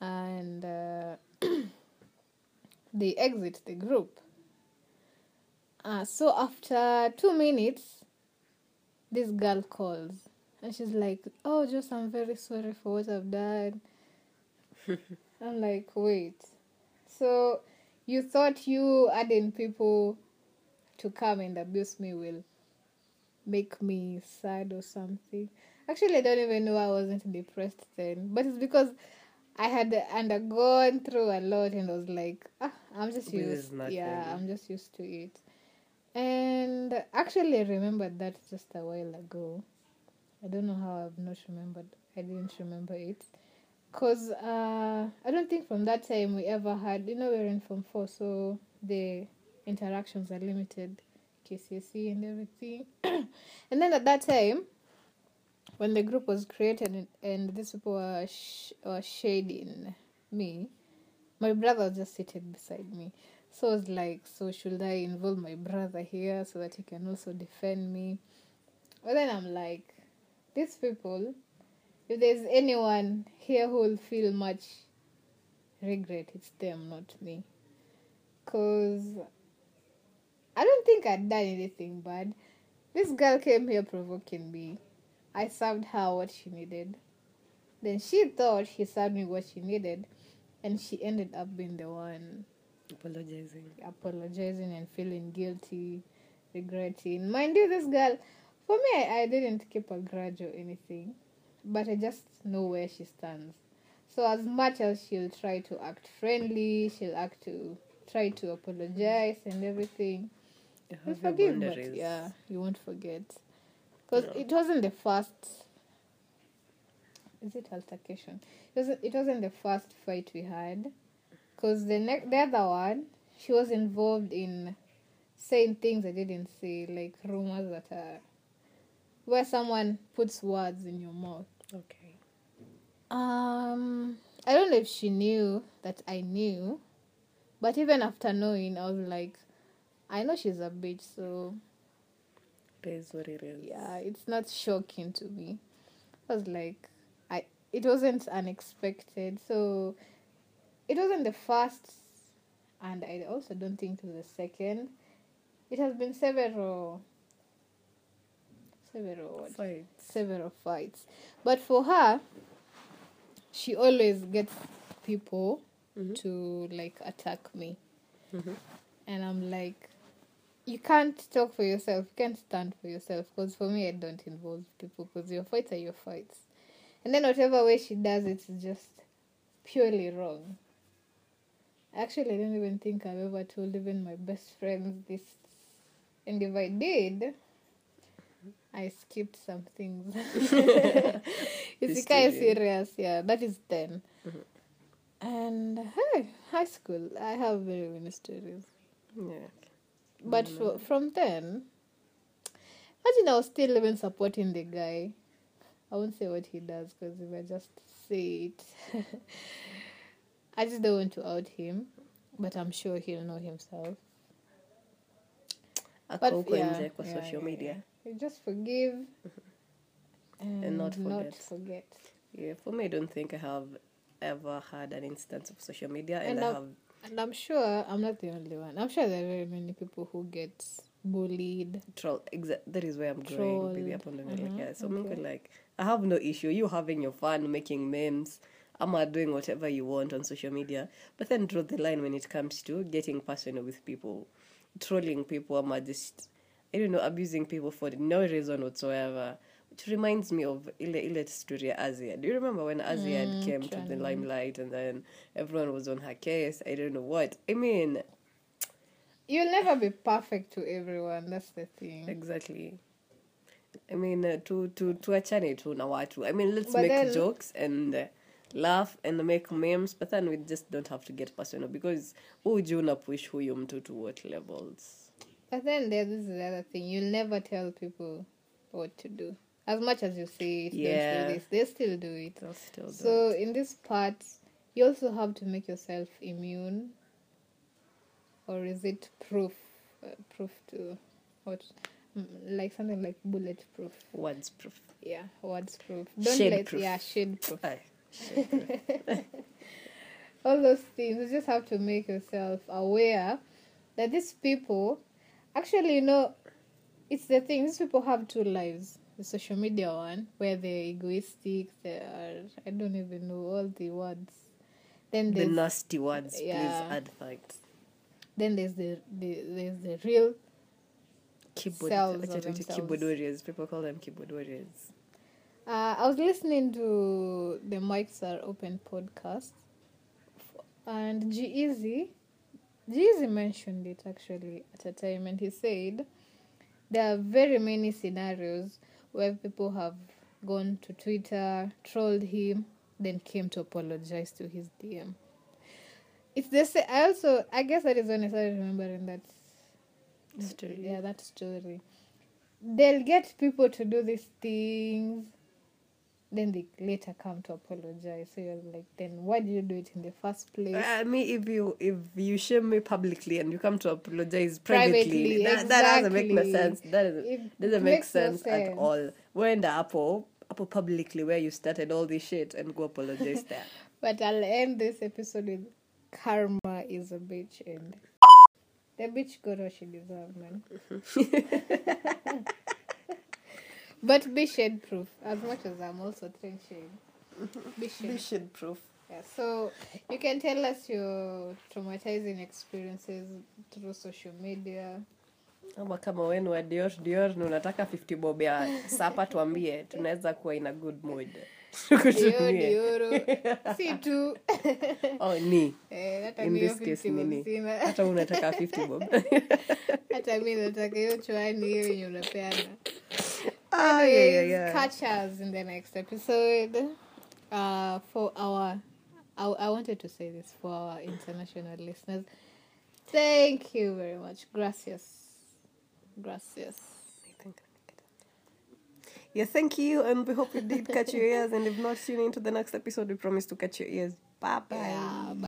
and 0.00 0.64
uh, 0.64 1.16
they 2.92 3.14
exit 3.14 3.60
the 3.64 3.74
group. 3.74 4.20
Uh, 5.84 6.04
so 6.04 6.34
after 6.36 7.12
two 7.16 7.32
minutes, 7.32 8.04
this 9.10 9.30
girl 9.30 9.62
calls 9.62 10.27
and 10.62 10.74
she's 10.74 10.92
like, 10.92 11.26
"Oh, 11.44 11.66
just 11.66 11.92
I'm 11.92 12.10
very 12.10 12.36
sorry 12.36 12.72
for 12.72 12.94
what 12.94 13.08
I've 13.08 13.30
done." 13.30 13.80
I'm 15.40 15.60
like, 15.60 15.88
wait. 15.94 16.42
So 17.06 17.60
you 18.06 18.22
thought 18.22 18.66
you 18.66 19.10
adding 19.12 19.52
people 19.52 20.18
to 20.98 21.10
come 21.10 21.40
and 21.40 21.56
abuse 21.58 22.00
me 22.00 22.14
will 22.14 22.42
make 23.46 23.80
me 23.82 24.20
sad 24.24 24.72
or 24.72 24.82
something? 24.82 25.48
Actually, 25.88 26.16
I 26.16 26.20
don't 26.20 26.38
even 26.38 26.64
know 26.64 26.76
I 26.76 26.88
wasn't 26.88 27.32
depressed 27.32 27.86
then, 27.96 28.28
but 28.32 28.46
it's 28.46 28.58
because 28.58 28.88
I 29.56 29.68
had 29.68 29.94
undergone 30.12 31.00
through 31.00 31.30
a 31.30 31.40
lot 31.40 31.72
and 31.72 31.90
I 31.90 31.94
was 31.94 32.08
like, 32.08 32.48
ah, 32.60 32.72
I'm 32.96 33.10
just 33.12 33.32
used. 33.32 33.72
Yeah, 33.86 34.34
I'm 34.34 34.46
just 34.46 34.68
used 34.70 34.94
to 34.96 35.02
it. 35.04 35.40
And 36.14 37.04
actually, 37.14 37.58
I 37.60 37.62
remembered 37.62 38.18
that 38.18 38.36
just 38.50 38.66
a 38.74 38.80
while 38.80 39.14
ago. 39.14 39.62
I 40.44 40.48
don't 40.48 40.66
know 40.66 40.74
how 40.76 41.04
I've 41.06 41.18
not 41.18 41.36
remembered. 41.48 41.86
I 42.16 42.22
didn't 42.22 42.52
remember 42.58 42.94
it. 42.94 43.24
Because 43.90 44.30
uh, 44.30 45.08
I 45.24 45.30
don't 45.30 45.48
think 45.50 45.66
from 45.66 45.84
that 45.86 46.06
time 46.06 46.36
we 46.36 46.44
ever 46.44 46.76
had, 46.76 47.08
you 47.08 47.14
know, 47.16 47.30
we 47.30 47.38
were 47.38 47.46
in 47.46 47.60
Form 47.60 47.84
4, 47.90 48.06
so 48.06 48.58
the 48.82 49.26
interactions 49.66 50.30
are 50.30 50.38
limited, 50.38 51.00
KCSE 51.48 52.12
and 52.12 52.24
everything. 52.24 52.86
and 53.04 53.82
then 53.82 53.92
at 53.92 54.04
that 54.04 54.22
time, 54.22 54.64
when 55.78 55.94
the 55.94 56.02
group 56.02 56.28
was 56.28 56.44
created 56.44 56.88
and, 56.94 57.06
and 57.22 57.54
these 57.56 57.72
people 57.72 57.92
were, 57.92 58.26
sh- 58.28 58.72
were 58.84 59.02
shading 59.02 59.94
me, 60.30 60.68
my 61.40 61.52
brother 61.52 61.84
was 61.84 61.96
just 61.96 62.14
seated 62.14 62.52
beside 62.52 62.92
me. 62.94 63.12
So 63.50 63.70
I 63.70 63.74
was 63.74 63.88
like, 63.88 64.20
so 64.24 64.52
should 64.52 64.82
I 64.82 65.04
involve 65.04 65.38
my 65.38 65.54
brother 65.54 66.00
here 66.00 66.44
so 66.44 66.58
that 66.60 66.74
he 66.74 66.82
can 66.82 67.08
also 67.08 67.32
defend 67.32 67.92
me? 67.92 68.18
But 69.04 69.14
then 69.14 69.34
I'm 69.34 69.46
like, 69.54 69.94
these 70.58 70.74
people, 70.74 71.34
if 72.08 72.18
there's 72.18 72.44
anyone 72.50 73.24
here 73.38 73.68
who 73.68 73.76
will 73.76 73.96
feel 73.96 74.32
much 74.32 74.64
regret, 75.80 76.30
it's 76.34 76.50
them, 76.58 76.88
not 76.88 77.14
me. 77.20 77.44
Because 78.44 79.04
I 80.56 80.64
don't 80.64 80.84
think 80.84 81.06
I'd 81.06 81.28
done 81.28 81.38
anything 81.38 82.00
bad. 82.00 82.34
This 82.92 83.12
girl 83.12 83.38
came 83.38 83.68
here 83.68 83.84
provoking 83.84 84.50
me. 84.50 84.78
I 85.32 85.46
served 85.46 85.84
her 85.84 86.16
what 86.16 86.32
she 86.32 86.50
needed. 86.50 86.96
Then 87.80 88.00
she 88.00 88.28
thought 88.28 88.66
she 88.66 88.84
served 88.84 89.14
me 89.14 89.24
what 89.24 89.44
she 89.54 89.60
needed, 89.60 90.08
and 90.64 90.80
she 90.80 91.00
ended 91.00 91.36
up 91.36 91.56
being 91.56 91.76
the 91.76 91.88
one 91.88 92.44
Apologizing. 92.90 93.70
apologizing 93.86 94.72
and 94.74 94.88
feeling 94.96 95.30
guilty, 95.30 96.02
regretting. 96.52 97.30
Mind 97.30 97.54
you, 97.54 97.68
this 97.68 97.86
girl, 97.86 98.18
for 98.68 98.76
me, 98.76 99.04
I, 99.04 99.22
I 99.22 99.26
didn't 99.26 99.68
keep 99.70 99.90
a 99.90 99.96
grudge 99.98 100.42
or 100.42 100.52
anything, 100.54 101.14
but 101.64 101.88
I 101.88 101.96
just 101.96 102.22
know 102.44 102.62
where 102.64 102.86
she 102.88 103.04
stands. 103.04 103.54
So 104.14 104.26
as 104.26 104.44
much 104.44 104.80
as 104.80 105.04
she'll 105.08 105.30
try 105.30 105.60
to 105.60 105.82
act 105.82 106.08
friendly, 106.20 106.90
she'll 106.96 107.16
act 107.16 107.42
to 107.44 107.78
try 108.12 108.28
to 108.28 108.52
apologize 108.52 109.38
and 109.46 109.64
everything. 109.64 110.30
You 110.90 110.98
You 111.06 111.14
have 111.14 111.40
your 111.40 111.52
forgive, 111.54 111.60
but 111.60 111.94
yeah, 111.96 112.30
you 112.48 112.60
won't 112.60 112.78
forget. 112.78 113.22
Because 114.06 114.24
No. 114.24 114.40
it 114.40 114.52
wasn't 114.52 114.82
the 114.82 114.90
first. 114.90 115.64
Is 117.40 117.54
it 117.54 117.68
altercation? 117.72 118.40
It 118.74 118.80
wasn't. 118.80 119.00
It 119.02 119.14
wasn't 119.14 119.40
the 119.42 119.50
first 119.50 119.94
fight 120.04 120.30
we 120.34 120.42
had. 120.42 120.92
Because 121.56 121.86
the 121.86 121.98
next, 121.98 122.30
the 122.30 122.36
other 122.36 122.66
one, 122.68 123.06
she 123.38 123.52
was 123.52 123.70
involved 123.70 124.32
in 124.32 124.76
saying 125.36 125.76
things 125.76 126.04
I 126.06 126.12
didn't 126.12 126.48
say, 126.60 126.86
like 126.88 127.14
rumors 127.24 127.70
that 127.70 127.86
are 127.96 128.18
where 129.28 129.44
someone 129.44 129.98
puts 130.16 130.42
words 130.42 130.84
in 130.86 130.98
your 131.00 131.12
mouth. 131.12 131.46
Okay. 131.74 132.16
Um, 133.10 134.16
I 134.46 134.54
don't 134.54 134.70
know 134.70 134.78
if 134.78 134.88
she 134.88 135.10
knew 135.10 135.62
that 135.82 136.02
I 136.08 136.20
knew, 136.22 136.80
but 137.60 137.76
even 137.78 138.02
after 138.02 138.32
knowing, 138.32 138.78
I 138.78 138.86
was 138.90 138.98
like, 138.98 139.38
I 140.10 140.22
know 140.22 140.36
she's 140.36 140.60
a 140.60 140.70
bitch, 140.70 141.02
so 141.14 141.54
It 142.82 142.88
is 142.88 143.08
what 143.12 143.28
it 143.28 143.42
is. 143.42 143.64
yeah, 143.64 143.96
it's 143.96 144.26
not 144.26 144.48
shocking 144.48 145.12
to 145.14 145.26
me. 145.26 145.58
I 146.28 146.34
was 146.34 146.46
like, 146.46 146.88
I 147.30 147.44
it 147.72 147.84
wasn't 147.84 148.28
unexpected, 148.28 149.38
so 149.46 149.94
it 150.88 150.96
wasn't 150.96 151.24
the 151.24 151.32
first, 151.32 151.92
and 152.82 153.04
I 153.04 153.26
also 153.28 153.54
don't 153.54 153.76
think 153.78 154.00
it 154.02 154.06
was 154.06 154.24
the 154.26 154.34
second. 154.34 154.88
It 155.70 155.78
has 155.78 155.94
been 155.96 156.14
several, 156.14 157.02
several 158.92 159.38
what? 159.40 159.50
Fight. 159.52 159.86
several 159.98 160.52
fights. 160.64 161.04
But 161.44 161.60
for 161.60 161.84
her, 161.84 162.20
she 163.52 163.74
always 163.74 164.22
gets 164.24 164.54
people 165.04 165.60
Mhm. 165.96 166.14
to 166.22 166.68
like 166.70 166.96
attack 167.00 167.54
me. 167.54 167.76
Mhm. 168.32 168.56
And 169.06 169.24
I'm 169.24 169.50
like, 169.50 169.88
you 170.66 170.78
can't 170.78 171.18
talk 171.32 171.54
for 171.54 171.64
yourself. 171.64 172.04
You 172.06 172.10
can't 172.16 172.38
stand 172.38 172.74
for 172.80 172.88
yourself. 172.88 173.26
Because 173.34 173.56
for 173.56 173.68
me, 173.68 173.88
I 173.88 173.92
don't 173.92 174.24
involve 174.26 174.64
people. 174.78 175.06
Because 175.06 175.30
your 175.30 175.44
fights 175.44 175.72
are 175.72 175.76
your 175.76 175.94
fights. 175.94 176.40
And 177.04 177.14
then 177.14 177.22
whatever 177.22 177.64
way 177.64 177.78
she 177.78 177.94
does 177.94 178.24
it 178.26 178.48
is 178.48 178.62
just 178.62 178.90
purely 179.64 180.10
wrong. 180.10 180.58
Actually, 181.94 182.34
I 182.34 182.36
don't 182.38 182.56
even 182.56 182.78
think 182.78 183.06
I've 183.06 183.18
ever 183.18 183.44
told 183.44 183.74
even 183.74 184.04
my 184.04 184.16
best 184.16 184.50
friends 184.60 185.04
this. 185.08 185.22
And 186.26 186.42
if 186.42 186.54
I 186.54 186.68
did, 186.68 187.34
I 188.72 188.88
skipped 188.88 189.36
some 189.44 189.62
things. 189.76 190.14
it's 191.80 192.04
kind 192.04 192.28
of 192.28 192.34
serious, 192.34 192.90
yeah. 192.96 193.22
That 193.22 193.42
is 193.42 193.58
10. 193.68 194.02
And 195.20 195.78
hey, 195.78 196.28
high 196.52 196.64
school, 196.64 197.10
I 197.20 197.32
have 197.32 197.62
very 197.62 197.88
many 197.88 198.10
stories. 198.10 198.64
Yeah. 199.16 199.48
But 200.24 200.48
for, 200.48 200.78
from 200.78 201.12
then, 201.12 201.62
imagine 203.04 203.28
I 203.28 203.36
was 203.36 203.46
still 203.46 203.76
even 203.76 203.96
supporting 203.96 204.52
the 204.52 204.64
guy. 204.64 205.12
I 205.90 205.96
won't 205.96 206.16
say 206.18 206.28
what 206.28 206.46
he 206.46 206.60
does 206.60 206.92
because 206.92 207.18
if 207.20 207.32
I 207.34 207.42
just 207.42 207.70
say 208.08 208.52
it, 208.52 208.64
I 210.56 210.66
just 210.66 210.82
don't 210.82 210.96
want 210.96 211.12
to 211.14 211.26
out 211.26 211.48
him. 211.48 211.86
But 212.38 212.56
I'm 212.56 212.70
sure 212.70 212.98
he'll 212.98 213.22
know 213.22 213.38
himself. 213.38 213.96
But 216.08 216.48
yeah, 216.48 216.80
yeah, 216.80 216.88
social 216.96 217.40
yeah, 217.40 217.44
media. 217.44 217.74
yeah. 217.76 217.80
Just 218.16 218.44
forgive 218.44 218.94
and, 220.40 220.78
not 220.78 220.96
not 220.98 221.24
forget. 221.24 221.34
forget. 221.34 221.86
Yeah, 222.32 222.54
for 222.54 222.72
me, 222.72 222.84
I 222.84 222.88
don't 222.88 223.10
think 223.12 223.34
I 223.34 223.38
have 223.38 223.66
ever 224.22 224.62
had 224.70 224.92
an 224.92 225.04
instance 225.04 225.50
of 225.50 225.60
social 225.60 225.90
media, 225.90 226.20
and, 226.20 226.38
And 226.38 226.40
I 226.40 226.46
I'm- 226.46 226.54
have 226.54 226.68
And 227.04 227.20
I'm 227.20 227.32
sure 227.32 227.84
I'm 227.88 228.00
not 228.00 228.18
the 228.20 228.30
only 228.30 228.56
one. 228.56 228.76
I'm 228.76 228.88
sure 228.88 229.06
there 229.08 229.22
are 229.24 229.28
very 229.28 229.46
many 229.46 229.72
people 229.72 230.08
who 230.12 230.24
get 230.24 230.64
bullied. 231.04 231.80
troll 231.94 232.20
exa- 232.32 232.60
that 232.66 232.82
is 232.84 232.96
where 232.98 233.10
i'm 233.12 233.22
going 233.22 233.36
Trolled. 233.36 233.74
baby 233.74 233.92
hapo 233.92 234.10
ndo 234.10 234.24
Mhm, 234.24 234.36
naelekea 234.36 234.74
so 234.74 234.86
okay. 234.86 234.98
okay. 235.00 235.22
like 235.32 235.50
i 235.78 235.84
have 235.84 236.06
no 236.06 236.16
issue 236.18 236.50
you 236.50 236.66
having 236.68 237.02
your 237.02 237.12
fun 237.12 237.48
making 237.48 237.78
memes 237.90 238.40
ama 238.80 239.06
doing 239.06 239.26
whatever 239.32 239.68
you 239.68 239.88
want 239.90 240.12
on 240.12 240.24
social 240.24 240.52
media 240.52 240.88
but 241.18 241.28
then 241.28 241.46
draw 241.46 241.62
the 241.62 241.76
line 241.76 242.02
when 242.02 242.14
it 242.14 242.28
comes 242.28 242.62
to 242.64 242.84
getting 242.84 243.20
personal 243.20 243.64
with 243.64 243.84
people 243.84 244.26
trolling 244.80 245.24
people 245.24 245.56
ama 245.58 245.80
just 245.80 246.28
i 246.74 246.78
don't 246.78 246.90
know 246.92 247.00
abusing 247.06 247.44
people 247.46 247.70
for 247.70 247.90
no 247.98 248.20
reason 248.20 248.62
whatsoever 248.62 249.36
which 249.70 249.86
reminds 249.86 250.32
me 250.32 250.44
of 250.44 250.68
ile 250.80 251.00
ile 251.00 251.26
story 251.26 251.72
azia 251.72 252.16
do 252.16 252.28
you 252.28 252.34
remember 252.34 252.64
when 252.64 252.80
azia 252.80 253.26
Mm, 253.26 253.44
came 253.44 253.68
to 253.68 253.76
the 253.88 253.96
limelight 253.96 254.58
and 254.58 254.70
then 254.72 255.02
everyone 255.34 255.72
was 255.72 255.88
on 255.88 255.98
her 255.98 256.14
case 256.14 256.62
i 256.66 256.74
don't 256.76 256.92
know 256.92 257.08
what 257.08 257.36
i 257.48 257.54
mean 257.54 258.02
You'll 259.30 259.50
never 259.52 259.76
be 259.76 259.90
perfect 259.90 260.54
to 260.54 260.64
everyone. 260.66 261.28
That's 261.28 261.50
the 261.50 261.66
thing. 261.66 262.08
Exactly. 262.08 262.78
I 263.92 263.94
mean, 263.94 264.24
uh, 264.24 264.38
to 264.44 264.68
to 264.68 264.94
tuachane 264.94 265.54
tu 265.56 265.74
na 265.74 265.84
watu. 265.86 266.24
I 266.26 266.32
mean, 266.32 266.54
let's 266.54 266.72
But 266.72 266.82
make 266.82 266.88
then- 266.92 267.12
jokes 267.12 267.52
and 267.54 267.94
uh, 267.94 268.04
laugh 268.54 268.96
and 269.04 269.22
make 269.26 269.52
memes, 269.52 269.92
but 269.92 270.08
then 270.10 270.30
we 270.30 270.38
just 270.38 270.70
don't 270.70 270.88
have 270.88 271.04
to 271.04 271.12
get 271.12 271.36
personal 271.36 271.68
because 271.68 272.14
uji 272.44 272.74
una 272.74 272.96
push 272.96 273.28
huyu 273.30 273.56
mtu 273.56 273.80
to 273.80 273.92
what 274.02 274.24
levels. 274.24 275.07
But 275.50 275.64
then 275.64 275.88
there's 275.90 276.08
this 276.08 276.20
is 276.20 276.26
the 276.28 276.44
other 276.44 276.62
thing. 276.62 276.84
You'll 276.88 277.10
never 277.10 277.40
tell 277.40 277.70
people 277.70 278.26
what 278.70 278.96
to 278.98 279.08
do. 279.08 279.34
As 279.66 279.80
much 279.80 280.02
as 280.02 280.16
you 280.16 280.26
say 280.26 280.66
it, 280.66 280.74
Yeah. 280.74 281.18
don't 281.18 281.28
do 281.28 281.34
this, 281.34 281.44
they 281.50 281.64
still 281.64 281.96
do 281.96 282.12
it. 282.14 282.36
They'll 282.36 282.54
still 282.54 282.86
do 282.86 282.92
So 282.92 283.30
in 283.30 283.52
this 283.52 283.74
part, 283.74 284.14
you 284.74 284.84
also 284.86 285.12
have 285.12 285.34
to 285.36 285.44
make 285.46 285.68
yourself 285.68 286.08
immune, 286.20 286.90
or 288.46 288.64
is 288.64 288.84
it 288.84 289.08
proof? 289.28 289.52
Uh, 290.02 290.10
proof 290.36 290.50
to 290.70 290.96
what? 291.44 291.62
Mm, 292.16 292.26
Like 292.46 292.72
something 292.74 293.02
like 293.02 293.16
bulletproof. 293.24 293.92
it. 293.92 294.16
words 294.18 294.50
proof. 294.50 294.80
Yeah, 295.02 295.24
words 295.42 295.76
proof. 295.86 296.06
Don't 296.20 296.36
Shade 296.36 296.50
let 296.52 296.66
proof. 296.66 296.82
yeah 296.82 296.96
shade 296.98 297.40
proof. 297.40 297.60
Aye. 297.64 297.80
all 300.44 300.62
those 300.62 300.80
things 300.96 301.18
you 301.18 301.36
just 301.36 301.46
have 301.46 301.66
to 301.66 301.78
make 301.78 302.08
yourself 302.08 302.60
aware 302.68 303.38
that 303.96 304.10
these 304.12 304.32
people 304.32 304.98
actually 305.58 305.94
you 305.96 306.00
know 306.10 306.22
it's 307.10 307.26
the 307.26 307.40
thing 307.40 307.64
these 307.66 307.78
people 307.78 308.02
have 308.10 308.26
two 308.28 308.44
lives 308.44 308.98
the 309.18 309.24
social 309.24 309.56
media 309.56 309.92
one 309.92 310.26
where 310.38 310.56
they're 310.56 310.84
egoistic 310.94 311.68
they 311.82 311.96
are 312.18 312.42
i 312.66 312.70
don't 312.70 312.96
even 313.04 313.28
know 313.28 313.42
all 313.54 313.68
the 313.76 313.90
words 313.90 314.32
then 315.10 315.32
The 315.32 315.46
nasty 315.46 315.98
words, 315.98 316.34
Yeah. 316.38 316.58
please 316.60 316.96
add 316.96 317.08
facts. 317.18 317.56
then 318.36 318.56
there's 318.56 318.74
the, 318.74 318.98
the 319.20 319.30
there's 319.58 319.78
the 319.86 319.98
real 320.08 320.34
Keyboard, 321.54 321.90
Selves 321.92 322.28
of 322.34 322.42
themselves. 322.42 322.74
keyboard 322.74 323.00
warriors. 323.00 323.40
People 323.42 323.66
call 323.66 323.80
them 323.82 323.96
keyboard 323.98 324.30
warriors. 324.30 324.92
Uh, 325.66 325.94
I 325.98 326.06
was 326.06 326.18
listening 326.18 326.72
to 326.74 327.58
the 327.66 327.76
Mics 327.76 328.22
Are 328.22 328.38
Open 328.44 328.78
podcast, 328.92 329.50
and 330.86 331.32
G 331.32 331.46
Easy, 331.62 332.10
Easy 332.90 333.26
mentioned 333.26 333.86
it 333.86 334.02
actually 334.06 334.64
at 334.74 334.86
a 334.86 334.92
time, 334.92 335.26
and 335.26 335.38
he 335.38 335.50
said 335.50 336.06
there 336.90 337.14
are 337.14 337.16
very 337.18 337.58
many 337.58 337.90
scenarios 337.92 338.78
where 339.12 339.34
people 339.34 339.70
have 339.72 339.94
gone 340.46 340.78
to 340.82 340.92
Twitter, 340.94 341.70
trolled 341.84 342.22
him, 342.22 342.64
then 342.98 343.20
came 343.20 343.48
to 343.50 343.60
apologize 343.60 344.30
to 344.32 344.48
his 344.48 344.70
DM. 344.82 345.14
It's 346.34 346.48
the 346.48 346.64
same. 346.64 346.84
I 346.88 347.02
also, 347.04 347.44
I 347.52 347.62
guess 347.62 347.82
that 347.82 347.96
is 347.96 348.06
when 348.06 348.24
I 348.24 348.28
started 348.28 348.58
remembering 348.58 349.06
that 349.06 349.20
Story. 350.40 350.78
yeah, 350.80 351.00
that 351.00 351.20
story. 351.20 351.80
They'll 352.62 353.02
get 353.02 353.34
people 353.38 353.68
to 353.70 353.84
do 353.84 354.02
these 354.02 354.28
things, 354.40 355.26
then 356.30 356.52
they 356.52 356.66
later 356.78 357.14
come 357.22 357.42
to 357.42 357.54
apologize. 357.54 358.28
So 358.34 358.40
you're 358.40 358.60
like, 358.72 358.84
then 358.98 359.24
why 359.24 359.40
did 359.40 359.48
you 359.48 359.62
do 359.62 359.76
it 359.76 359.90
in 359.94 360.02
the 360.02 360.12
first 360.20 360.52
place? 360.52 360.74
Uh, 360.74 360.82
I 360.86 361.04
mean, 361.04 361.40
if 361.40 361.48
you 361.48 361.76
if 361.80 361.96
you 362.14 362.36
shame 362.36 362.68
me 362.68 362.80
publicly 362.80 363.38
and 363.38 363.50
you 363.52 363.58
come 363.58 363.78
to 363.80 363.92
apologize 363.92 364.58
privately, 364.58 365.04
Privately, 365.04 365.44
that, 365.44 365.68
that 365.68 365.82
doesn't 365.82 366.12
make 366.12 366.30
no 366.30 366.42
sense. 366.42 366.80
That 366.80 367.02
doesn't, 367.04 367.24
It 367.26 367.60
doesn't 367.60 367.82
make 367.82 367.94
makes 367.94 368.14
no 368.14 368.36
sense, 368.36 368.46
at 368.46 368.76
all. 368.76 369.10
We're 369.32 369.48
in 369.48 369.62
the 369.62 369.68
Apple, 369.68 370.28
Apple 370.50 370.66
publicly 370.66 371.24
where 371.24 371.38
you 371.38 371.50
started 371.50 371.90
all 371.92 372.06
this 372.06 372.22
shit 372.22 372.54
and 372.54 372.74
go 372.74 372.84
apologize 372.84 373.44
there. 373.44 373.64
But 374.00 374.22
I'll 374.22 374.44
end 374.44 374.78
this 374.78 374.98
episode 375.02 375.46
with 375.46 375.66
karma 376.12 376.84
is 376.88 377.10
a 377.10 377.18
bitch 377.18 377.60
and 377.66 377.96
the 378.96 379.04
bitch 379.04 379.42
got 379.42 379.58
what 379.58 379.72
she 379.72 379.86
deserved, 379.86 380.36
man. 380.36 380.62
Mm-hmm. 380.92 382.12
but 384.02 384.34
be 384.34 384.46
shade 384.46 384.82
proof. 384.88 385.08
As 385.24 385.38
much 385.42 385.64
as 385.64 385.80
I'm 385.80 386.00
also 386.00 386.30
trained 386.40 386.60
shade. 386.68 386.90
Be 387.78 387.88
shade 387.88 388.20
shit 388.20 388.52
proof. 388.52 388.78
Yeah, 389.10 389.22
so 389.36 389.72
you 390.10 390.18
can 390.18 390.38
tell 390.40 390.64
us 390.66 390.88
your 390.88 391.54
traumatizing 391.74 392.40
experiences 392.42 393.26
through 393.70 393.94
social 393.94 394.32
media. 394.40 395.00
Ama 395.76 395.98
kama 395.98 396.22
wenu 396.26 396.50
wa 396.50 396.62
Dior 396.62 396.90
Dior 397.02 397.36
na 397.36 397.44
unataka 397.44 397.84
50 397.84 398.16
bob 398.16 398.42
ya 398.42 398.68
sapa 398.86 399.26
tuambie, 399.26 399.84
tunaweza 399.84 400.34
kuwa 400.34 400.54
ina 400.54 400.70
a 400.70 400.72
good 400.72 401.04
mood. 401.04 401.28
Si 403.76 403.94
tu 404.00 404.36
Oh, 405.20 405.38
ni. 405.38 405.74
Eh, 405.90 406.32
In 406.46 406.54
this 406.54 406.78
case 406.80 407.04
nini? 407.10 407.44
Hata 407.84 408.04
unataka 408.06 408.50
50 408.50 408.86
bob. 408.86 409.04
hata 410.12 410.38
mi 410.38 410.54
nataka 410.54 410.98
hiyo 410.98 411.16
chwani 411.16 411.66
hiyo 411.66 411.88
yenye 411.88 412.06
unapeana 412.06 412.56
ah, 413.72 414.02
yeah, 414.02 414.24
yeah, 414.24 414.42
yeah. 414.42 414.72
catch 414.72 415.02
us 415.02 415.40
in 415.40 415.50
the 415.50 415.64
next 415.64 415.96
episode 415.96 416.96
uh, 417.52 417.98
for 418.12 418.32
our 418.36 418.80
I, 419.36 419.46
I 419.46 419.70
wanted 419.70 420.00
to 420.00 420.08
say 420.08 420.30
this 420.30 420.52
for 420.60 420.70
our 420.70 421.00
international 421.00 421.76
listeners 421.78 422.24
thank 423.06 423.74
you 423.74 423.94
very 423.94 424.18
much 424.18 424.46
gracias 424.52 425.02
gracias 426.20 426.98
Yeah, 429.34 429.44
thank 429.44 429.78
you, 429.78 430.02
and 430.02 430.26
we 430.26 430.34
hope 430.34 430.54
you 430.54 430.62
did 430.62 430.88
catch 430.88 431.12
your 431.12 431.22
ears. 431.22 431.52
And 431.52 431.66
if 431.66 431.78
not, 431.78 431.96
tune 431.98 432.20
into 432.20 432.40
the 432.40 432.50
next 432.50 432.74
episode. 432.74 433.08
We 433.08 433.14
promise 433.14 433.46
to 433.46 433.56
catch 433.56 433.78
your 433.78 433.88
ears. 433.88 434.14
Bye 434.40 434.60
bye. 434.68 434.76
yeah, 434.76 435.34